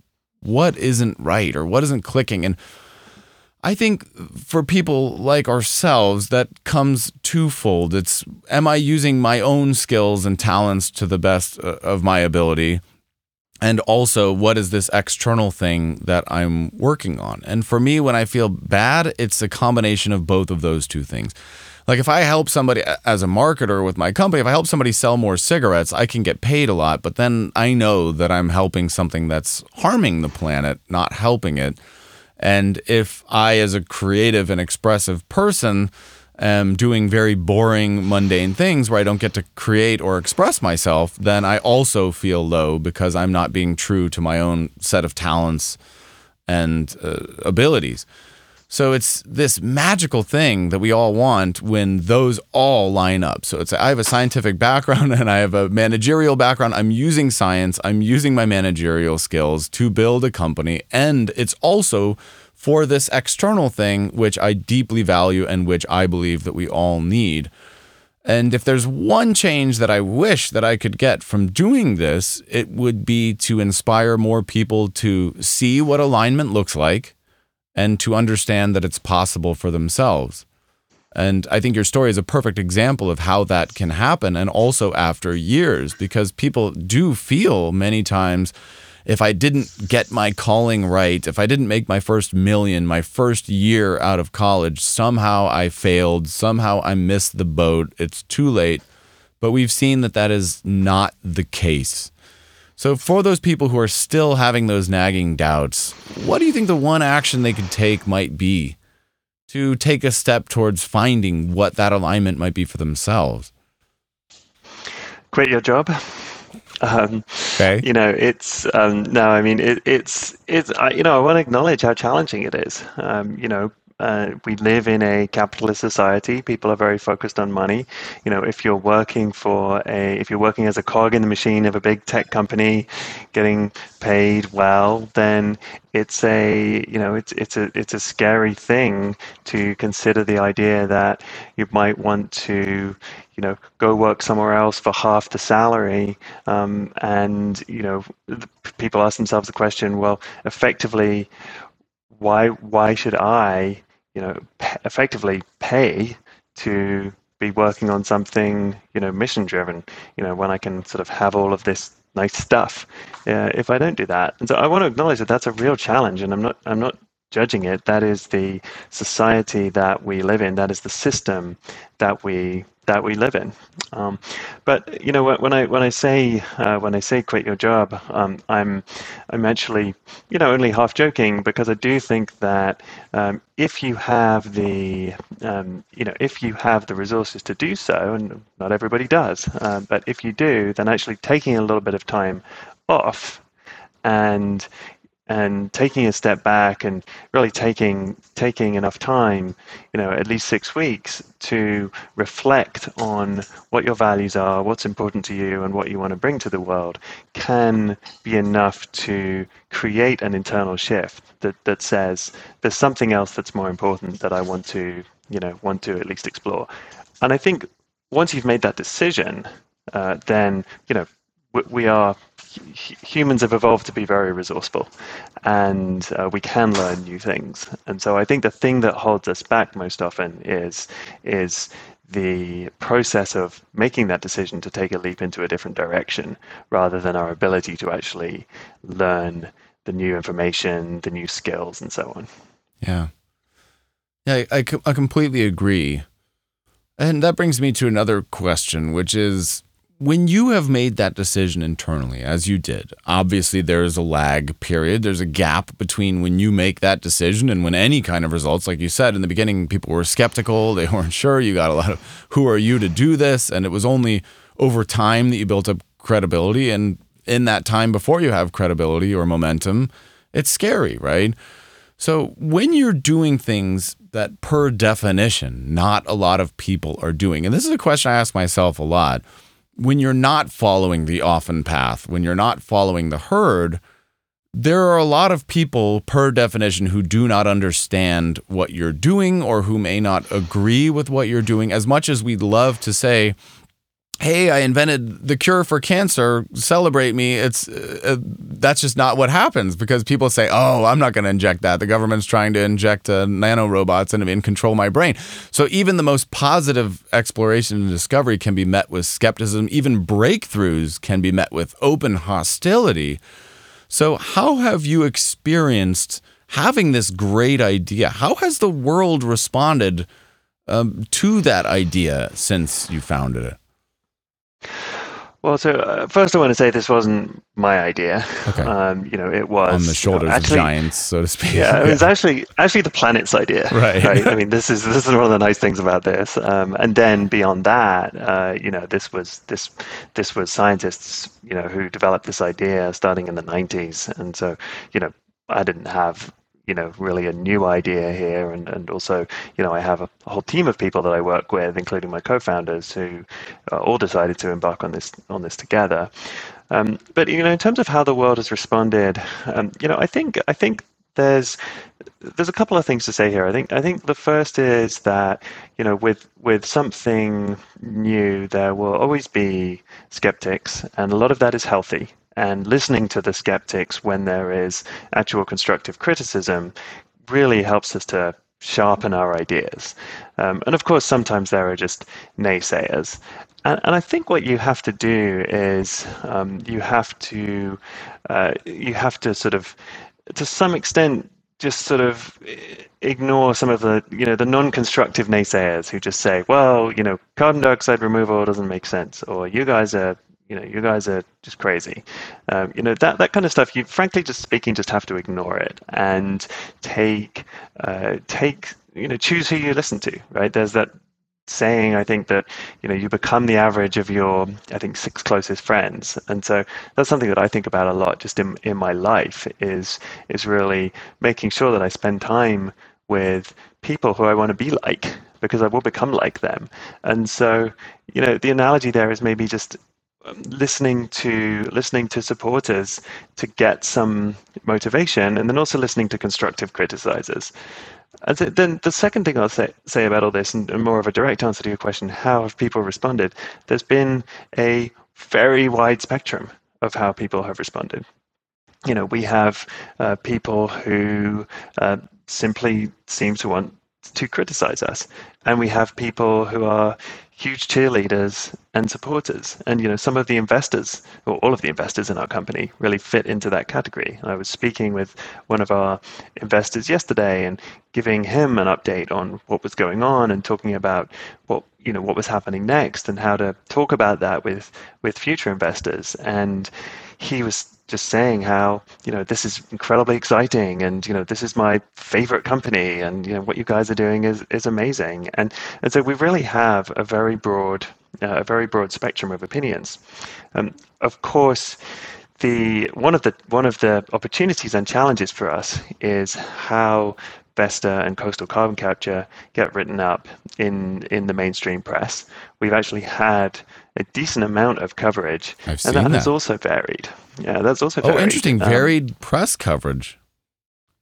[0.41, 2.45] what isn't right or what isn't clicking.
[2.45, 2.57] And
[3.63, 7.93] I think for people like ourselves, that comes twofold.
[7.93, 12.19] It's am I using my own skills and talents to the best uh, of my
[12.19, 12.81] ability?
[13.63, 17.43] And also, what is this external thing that I'm working on?
[17.45, 21.03] And for me, when I feel bad, it's a combination of both of those two
[21.03, 21.31] things.
[21.87, 24.91] Like if I help somebody as a marketer with my company, if I help somebody
[24.91, 28.49] sell more cigarettes, I can get paid a lot, but then I know that I'm
[28.49, 31.79] helping something that's harming the planet, not helping it.
[32.39, 35.91] And if I, as a creative and expressive person,
[36.39, 41.15] am doing very boring, mundane things where I don't get to create or express myself,
[41.17, 45.13] then I also feel low because I'm not being true to my own set of
[45.13, 45.77] talents
[46.47, 48.05] and uh, abilities.
[48.71, 53.43] So it's this magical thing that we all want when those all line up.
[53.45, 56.73] So it's I have a scientific background and I have a managerial background.
[56.73, 62.17] I'm using science, I'm using my managerial skills to build a company and it's also
[62.53, 67.01] for this external thing which I deeply value and which I believe that we all
[67.01, 67.51] need.
[68.23, 72.41] And if there's one change that I wish that I could get from doing this,
[72.47, 77.17] it would be to inspire more people to see what alignment looks like
[77.75, 80.45] and to understand that it's possible for themselves.
[81.15, 84.49] And I think your story is a perfect example of how that can happen, and
[84.49, 88.53] also after years, because people do feel many times
[89.03, 93.01] if I didn't get my calling right, if I didn't make my first million, my
[93.01, 98.49] first year out of college, somehow I failed, somehow I missed the boat, it's too
[98.49, 98.81] late.
[99.39, 102.10] But we've seen that that is not the case.
[102.81, 105.91] So, for those people who are still having those nagging doubts,
[106.25, 108.75] what do you think the one action they could take might be
[109.49, 113.53] to take a step towards finding what that alignment might be for themselves?
[115.29, 115.91] Quit your job.
[116.81, 117.23] Um,
[117.53, 117.81] okay.
[117.83, 119.29] You know, it's um, no.
[119.29, 120.71] I mean, it, it's it's.
[120.71, 122.83] I, you know, I want to acknowledge how challenging it is.
[122.97, 123.71] Um, you know,
[124.01, 126.41] uh, we live in a capitalist society.
[126.41, 127.85] People are very focused on money.
[128.25, 131.27] You know, if you're working for a, if you're working as a cog in the
[131.27, 132.87] machine of a big tech company,
[133.33, 135.57] getting paid well, then
[135.93, 140.87] it's a, you know, it's it's a it's a scary thing to consider the idea
[140.87, 141.23] that
[141.55, 142.95] you might want to,
[143.35, 146.17] you know, go work somewhere else for half the salary.
[146.47, 148.03] Um, and you know,
[148.79, 151.29] people ask themselves the question, well, effectively,
[152.17, 153.83] why why should I
[154.15, 154.37] you know,
[154.85, 156.15] effectively pay
[156.55, 159.83] to be working on something, you know, mission driven,
[160.17, 162.85] you know, when I can sort of have all of this nice stuff
[163.25, 164.35] uh, if I don't do that.
[164.39, 166.79] And so I want to acknowledge that that's a real challenge and I'm not, I'm
[166.79, 166.97] not
[167.31, 167.85] judging it.
[167.85, 170.55] That is the society that we live in.
[170.55, 171.57] That is the system
[171.97, 173.53] that we that we live in.
[173.93, 174.19] Um,
[174.65, 177.99] but you know, when I when I say uh, when I say quit your job,
[178.09, 178.83] um, I'm
[179.29, 179.95] I'm actually
[180.29, 185.13] you know only half joking because I do think that um, if you have the
[185.41, 189.47] um, you know if you have the resources to do so, and not everybody does,
[189.61, 192.43] uh, but if you do, then actually taking a little bit of time
[192.89, 193.41] off
[194.03, 194.67] and
[195.31, 199.55] and taking a step back and really taking taking enough time,
[199.93, 205.23] you know, at least six weeks to reflect on what your values are, what's important
[205.23, 206.99] to you, and what you want to bring to the world,
[207.33, 213.55] can be enough to create an internal shift that that says there's something else that's
[213.55, 216.67] more important that I want to, you know, want to at least explore.
[217.21, 217.65] And I think
[218.11, 219.47] once you've made that decision,
[219.93, 221.07] uh, then you know
[221.69, 222.15] we are
[223.03, 224.87] humans have evolved to be very resourceful
[225.43, 227.69] and uh, we can learn new things.
[227.87, 230.87] And so i think the thing that holds us back most often is
[231.23, 231.69] is
[232.09, 236.35] the process of making that decision to take a leap into a different direction
[236.69, 238.45] rather than our ability to actually
[238.83, 239.47] learn
[239.85, 242.27] the new information the new skills and so on.
[242.81, 243.07] Yeah.
[244.25, 246.03] Yeah i, I completely agree.
[246.97, 249.63] And that brings me to another question which is
[250.01, 255.03] when you have made that decision internally, as you did, obviously there's a lag period.
[255.03, 258.65] There's a gap between when you make that decision and when any kind of results,
[258.65, 260.73] like you said in the beginning, people were skeptical.
[260.73, 261.39] They weren't sure.
[261.39, 263.51] You got a lot of, who are you to do this?
[263.51, 264.23] And it was only
[264.57, 266.71] over time that you built up credibility.
[266.71, 266.97] And
[267.27, 269.91] in that time before you have credibility or momentum,
[270.33, 271.35] it's scary, right?
[271.97, 277.45] So when you're doing things that per definition, not a lot of people are doing,
[277.45, 279.21] and this is a question I ask myself a lot
[279.81, 283.79] when you're not following the often path, when you're not following the herd,
[284.53, 289.41] there are a lot of people, per definition, who do not understand what you're doing
[289.41, 291.71] or who may not agree with what you're doing.
[291.71, 293.33] As much as we'd love to say,
[294.21, 297.35] hey, I invented the cure for cancer, celebrate me.
[297.35, 301.29] It's uh, that's just not what happens because people say, "Oh, I'm not going to
[301.29, 301.79] inject that.
[301.79, 305.15] The government's trying to inject uh, nanorobots and, and control my brain."
[305.49, 309.67] So even the most positive exploration and discovery can be met with skepticism.
[309.71, 313.19] Even breakthroughs can be met with open hostility.
[313.87, 318.09] So how have you experienced having this great idea?
[318.09, 320.05] How has the world responded
[320.67, 323.57] um, to that idea since you founded it?
[325.43, 328.25] Well, so uh, first I want to say this wasn't my idea.
[328.47, 328.63] Okay.
[328.71, 331.53] Um, you know, it was on the shoulders actually, of giants, so to speak.
[331.53, 333.67] Yeah, it was actually actually the planet's idea.
[333.71, 334.03] Right.
[334.03, 334.27] Right.
[334.27, 336.37] I mean, this is this is one of the nice things about this.
[336.37, 339.69] Um, and then beyond that, uh, you know, this was this
[340.13, 344.55] this was scientists, you know, who developed this idea starting in the 90s, and so
[344.93, 345.11] you know,
[345.49, 346.31] I didn't have
[346.71, 348.49] you know really a new idea here.
[348.53, 351.51] And, and also you know I have a, whole team of people that I work
[351.51, 353.25] with including my co-founders who
[353.71, 356.09] uh, all decided to embark on this on this together.
[356.69, 359.97] Um, but you know in terms of how the world has responded um, you know
[360.05, 361.57] I think I think there's
[362.35, 363.45] there's a couple of things to say here.
[363.45, 365.43] I think I think the first is that
[365.77, 371.39] you know with with something new there will always be skeptics, and a lot of
[371.39, 376.73] that is healthy and listening to the skeptics when there is actual constructive criticism
[377.29, 379.95] really helps us to sharpen our ideas.
[380.37, 382.05] Um, and of course, sometimes there are just
[382.37, 383.19] naysayers.
[383.65, 387.77] And, and I think what you have to do is um, you have to
[388.29, 389.75] uh, you have to sort of,
[390.35, 391.29] to some extent,
[391.59, 392.39] just sort of
[393.01, 397.19] ignore some of the you know the non-constructive naysayers who just say, well, you know,
[397.35, 400.17] carbon dioxide removal doesn't make sense, or you guys are
[400.51, 402.03] you know, you guys are just crazy.
[402.49, 405.15] Um, you know, that, that kind of stuff, you frankly, just speaking, just have to
[405.15, 406.45] ignore it and
[406.81, 407.45] take,
[407.79, 410.51] uh, take, you know, choose who you listen to, right?
[410.51, 410.89] There's that
[411.47, 412.49] saying, I think that,
[412.81, 416.19] you know, you become the average of your, I think, six closest friends.
[416.27, 416.65] And so
[416.97, 420.45] that's something that I think about a lot just in, in my life is, is
[420.45, 420.91] really
[421.21, 422.73] making sure that I spend time
[423.07, 426.69] with people who I want to be like because I will become like them.
[427.05, 427.71] And so,
[428.13, 429.77] you know, the analogy there is maybe just
[430.47, 433.01] listening to listening to supporters
[433.37, 437.51] to get some motivation, and then also listening to constructive criticizers.
[438.23, 441.07] And then the second thing I'll say, say about all this, and, and more of
[441.07, 443.33] a direct answer to your question, how have people responded?
[443.67, 444.23] There's been
[444.57, 446.49] a very wide spectrum
[446.81, 448.05] of how people have responded.
[448.85, 449.65] You know, we have
[449.99, 451.47] uh, people who
[451.77, 451.97] uh,
[452.27, 453.75] simply seem to want
[454.15, 455.07] to criticize us,
[455.45, 456.97] and we have people who are
[457.41, 459.57] huge cheerleaders and supporters.
[459.65, 462.71] And you know, some of the investors, or all of the investors in our company,
[462.77, 464.19] really fit into that category.
[464.23, 465.15] I was speaking with
[465.47, 465.99] one of our
[466.39, 467.59] investors yesterday and
[467.93, 471.11] giving him an update on what was going on and talking about
[471.47, 474.71] what you know what was happening next and how to talk about that with
[475.01, 476.13] with future investors.
[476.15, 476.69] And
[477.17, 481.43] he was just saying how you know this is incredibly exciting and you know this
[481.43, 485.29] is my favorite company and you know what you guys are doing is is amazing
[485.33, 487.85] and and so we really have a very broad
[488.21, 489.97] uh, a very broad spectrum of opinions
[490.55, 491.77] um, of course
[492.39, 497.15] the one of the one of the opportunities and challenges for us is how
[497.57, 500.27] Vesta and coastal carbon capture get written up
[500.57, 502.25] in in the mainstream press.
[502.61, 503.59] We've actually had
[503.97, 507.09] a decent amount of coverage, I've and seen that has also varied.
[507.39, 508.23] Yeah, that's also Oh, varied.
[508.23, 508.61] interesting.
[508.61, 510.17] Um, Varied press coverage.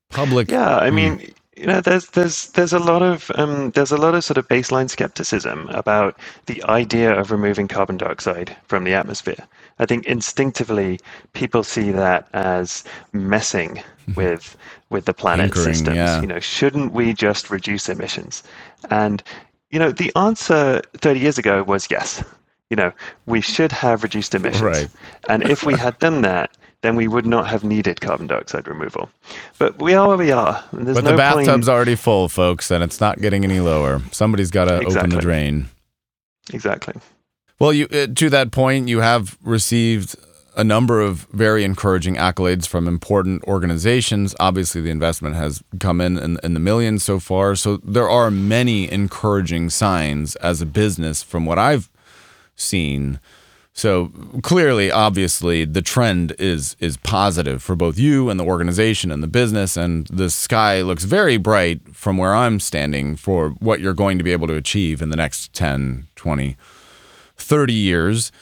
[0.09, 0.49] Public.
[0.49, 0.95] yeah, I Hmm.
[0.95, 4.37] mean, you know, there's there's there's a lot of um, there's a lot of sort
[4.37, 9.45] of baseline skepticism about the idea of removing carbon dioxide from the atmosphere.
[9.77, 10.99] I think instinctively
[11.33, 13.83] people see that as messing
[14.15, 14.55] with
[14.89, 15.97] with the planet's Tinkering, systems.
[15.97, 16.21] yeah.
[16.21, 18.41] You know, shouldn't we just reduce emissions?
[18.89, 19.21] And
[19.69, 22.23] you know, the answer 30 years ago was yes.
[22.69, 22.93] You know,
[23.25, 24.61] we should have reduced emissions.
[24.61, 24.89] Right.
[25.27, 26.51] And if we had done that,
[26.81, 29.09] then we would not have needed carbon dioxide removal.
[29.57, 30.63] But we are where we are.
[30.71, 34.01] and there's But no the bathtub's already full, folks, and it's not getting any lower.
[34.11, 35.69] Somebody's got to open the drain.
[36.53, 36.93] Exactly.
[37.59, 40.15] Well, you uh, to that point, you have received
[40.55, 44.33] a number of very encouraging accolades from important organizations.
[44.39, 47.55] Obviously, the investment has come in, in in the millions so far.
[47.55, 51.89] So there are many encouraging signs as a business from what I've
[52.55, 53.19] seen.
[53.79, 54.11] So
[54.43, 59.27] clearly, obviously, the trend is is positive for both you and the organization and the
[59.27, 64.17] business, and the sky looks very bright from where I'm standing for what you're going
[64.17, 66.57] to be able to achieve in the next 10, 20,
[67.37, 68.33] 30 years.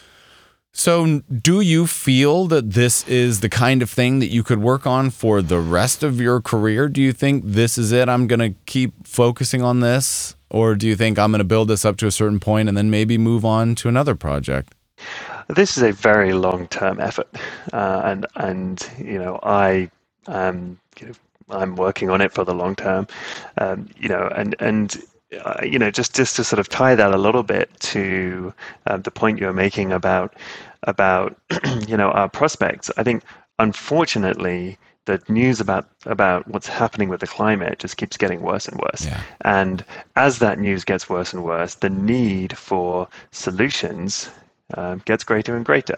[0.73, 4.87] So, do you feel that this is the kind of thing that you could work
[4.87, 6.89] on for the rest of your career?
[6.89, 8.09] Do you think this is it?
[8.09, 10.35] I'm going to keep focusing on this?
[10.49, 12.77] Or do you think I'm going to build this up to a certain point and
[12.77, 14.73] then maybe move on to another project?
[15.47, 17.29] This is a very long-term effort,
[17.73, 19.89] uh, and and you know I
[20.27, 21.13] um, you know,
[21.49, 23.07] I'm working on it for the long term,
[23.57, 25.01] um, you know, and and
[25.43, 28.53] uh, you know just just to sort of tie that a little bit to
[28.85, 30.35] uh, the point you're making about
[30.83, 31.37] about
[31.87, 32.91] you know our prospects.
[32.97, 33.23] I think
[33.59, 38.79] unfortunately the news about about what's happening with the climate just keeps getting worse and
[38.79, 39.05] worse.
[39.05, 39.21] Yeah.
[39.41, 39.83] And
[40.15, 44.29] as that news gets worse and worse, the need for solutions
[44.73, 45.97] uh, gets greater and greater.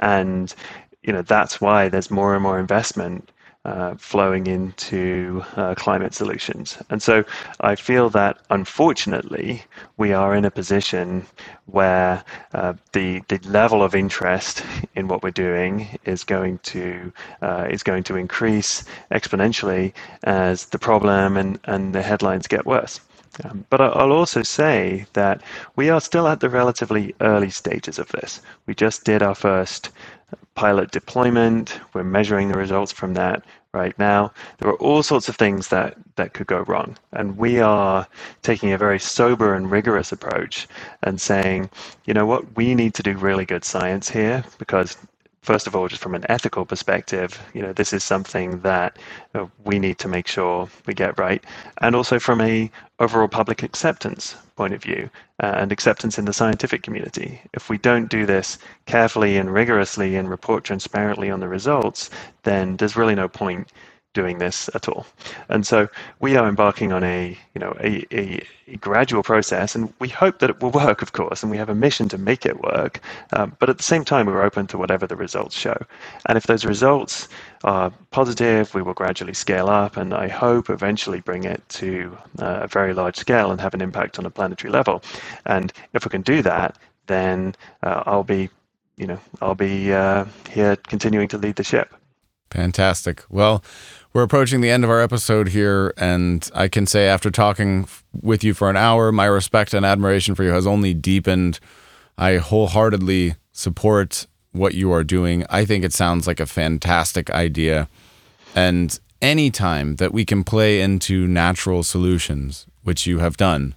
[0.00, 0.54] And
[1.02, 3.30] you know that's why there's more and more investment
[3.64, 6.78] uh, flowing into uh, climate solutions.
[6.90, 7.24] And so
[7.60, 9.62] I feel that unfortunately
[9.96, 11.26] we are in a position
[11.66, 14.64] where uh, the the level of interest
[14.94, 17.12] in what we're doing is going to
[17.42, 19.92] uh, is going to increase exponentially
[20.24, 23.00] as the problem and, and the headlines get worse.
[23.44, 25.42] Um, but I'll also say that
[25.76, 28.40] we are still at the relatively early stages of this.
[28.66, 29.90] We just did our first
[30.54, 31.80] pilot deployment.
[31.94, 34.32] We're measuring the results from that right now.
[34.58, 36.96] There are all sorts of things that, that could go wrong.
[37.12, 38.06] And we are
[38.42, 40.66] taking a very sober and rigorous approach
[41.02, 41.70] and saying,
[42.06, 44.96] you know what, we need to do really good science here because
[45.42, 48.98] first of all, just from an ethical perspective, you know, this is something that
[49.34, 51.44] uh, we need to make sure we get right,
[51.80, 55.08] and also from a overall public acceptance point of view
[55.42, 57.40] uh, and acceptance in the scientific community.
[57.54, 62.10] If we don't do this carefully and rigorously and report transparently on the results,
[62.42, 63.68] then there's really no point
[64.18, 65.06] doing this at all.
[65.48, 65.88] And so
[66.18, 70.40] we are embarking on a, you know, a, a, a, gradual process, and we hope
[70.40, 73.00] that it will work, of course, and we have a mission to make it work.
[73.32, 75.78] Um, but at the same time, we're open to whatever the results show.
[76.26, 77.28] And if those results
[77.62, 82.62] are positive, we will gradually scale up, and I hope eventually bring it to uh,
[82.62, 85.00] a very large scale and have an impact on a planetary level.
[85.46, 87.54] And if we can do that, then
[87.84, 88.50] uh, I'll be,
[88.96, 91.94] you know, I'll be uh, here continuing to lead the ship.
[92.50, 93.24] Fantastic.
[93.28, 93.62] Well,
[94.12, 97.86] we're approaching the end of our episode here, and I can say after talking
[98.20, 101.60] with you for an hour, my respect and admiration for you has only deepened.
[102.16, 105.44] I wholeheartedly support what you are doing.
[105.50, 107.88] I think it sounds like a fantastic idea.
[108.54, 113.74] And anytime that we can play into natural solutions, which you have done,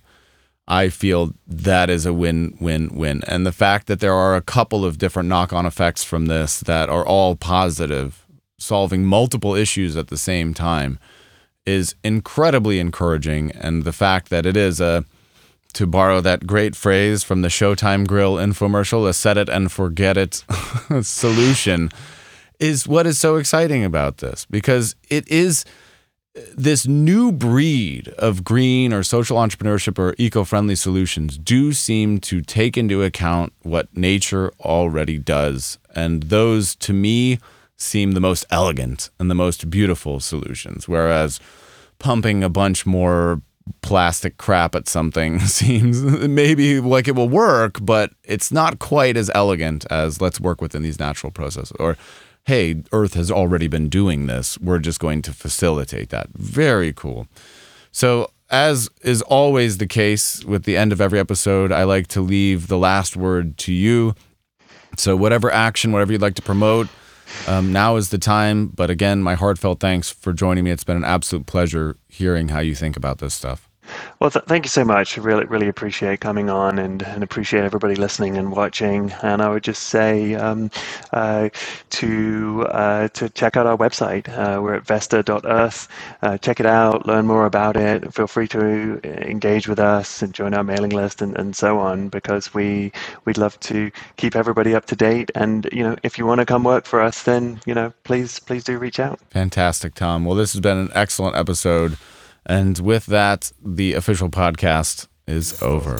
[0.68, 3.22] I feel that is a win win win.
[3.28, 6.62] And the fact that there are a couple of different knock on effects from this
[6.62, 8.21] that are all positive
[8.62, 10.99] solving multiple issues at the same time
[11.66, 13.51] is incredibly encouraging.
[13.51, 15.05] And the fact that it is a,
[15.74, 20.18] to borrow that great phrase from the Showtime Grill infomercial, a set it and forget
[20.18, 20.43] it
[21.01, 21.89] solution,
[22.59, 25.66] is what is so exciting about this because it is
[26.55, 32.41] this new breed of green or social entrepreneurship or eco friendly solutions do seem to
[32.41, 35.78] take into account what nature already does.
[35.93, 37.39] And those, to me,
[37.82, 41.40] seem the most elegant and the most beautiful solutions, whereas
[42.00, 43.42] pumping a bunch more
[43.82, 49.32] plastic crap at something seems maybe like it will work, but it's not quite as
[49.34, 51.76] elegant as let's work within these natural processes.
[51.80, 51.98] Or,
[52.46, 54.58] hey, Earth has already been doing this.
[54.60, 56.30] We're just going to facilitate that.
[56.34, 57.28] Very cool.
[57.92, 62.22] So, as is always the case with the end of every episode, I like to
[62.22, 64.14] leave the last word to you.
[64.98, 66.90] So, whatever action, whatever you'd like to promote,
[67.48, 68.68] um, now is the time.
[68.68, 70.72] But again, my heartfelt thanks for joining me.
[70.72, 73.71] It's been an absolute pleasure hearing how you think about this stuff.
[74.20, 75.18] Well, th- thank you so much.
[75.18, 79.12] I really, really appreciate coming on and, and appreciate everybody listening and watching.
[79.24, 80.70] And I would just say um,
[81.12, 81.50] uh,
[81.90, 84.30] to uh, to check out our website.
[84.30, 85.88] Uh, we're at Vesta.earth.
[86.22, 88.14] Uh, check it out, learn more about it.
[88.14, 92.10] Feel free to engage with us and join our mailing list and, and so on
[92.10, 92.92] because we
[93.26, 95.32] we'd love to keep everybody up to date.
[95.36, 98.40] And you know, if you want to come work for us, then you know, please
[98.40, 99.20] please do reach out.
[99.32, 100.26] Fantastic, Tom.
[100.26, 101.98] Well, this has been an excellent episode.
[102.46, 105.98] And with that, the official podcast is over.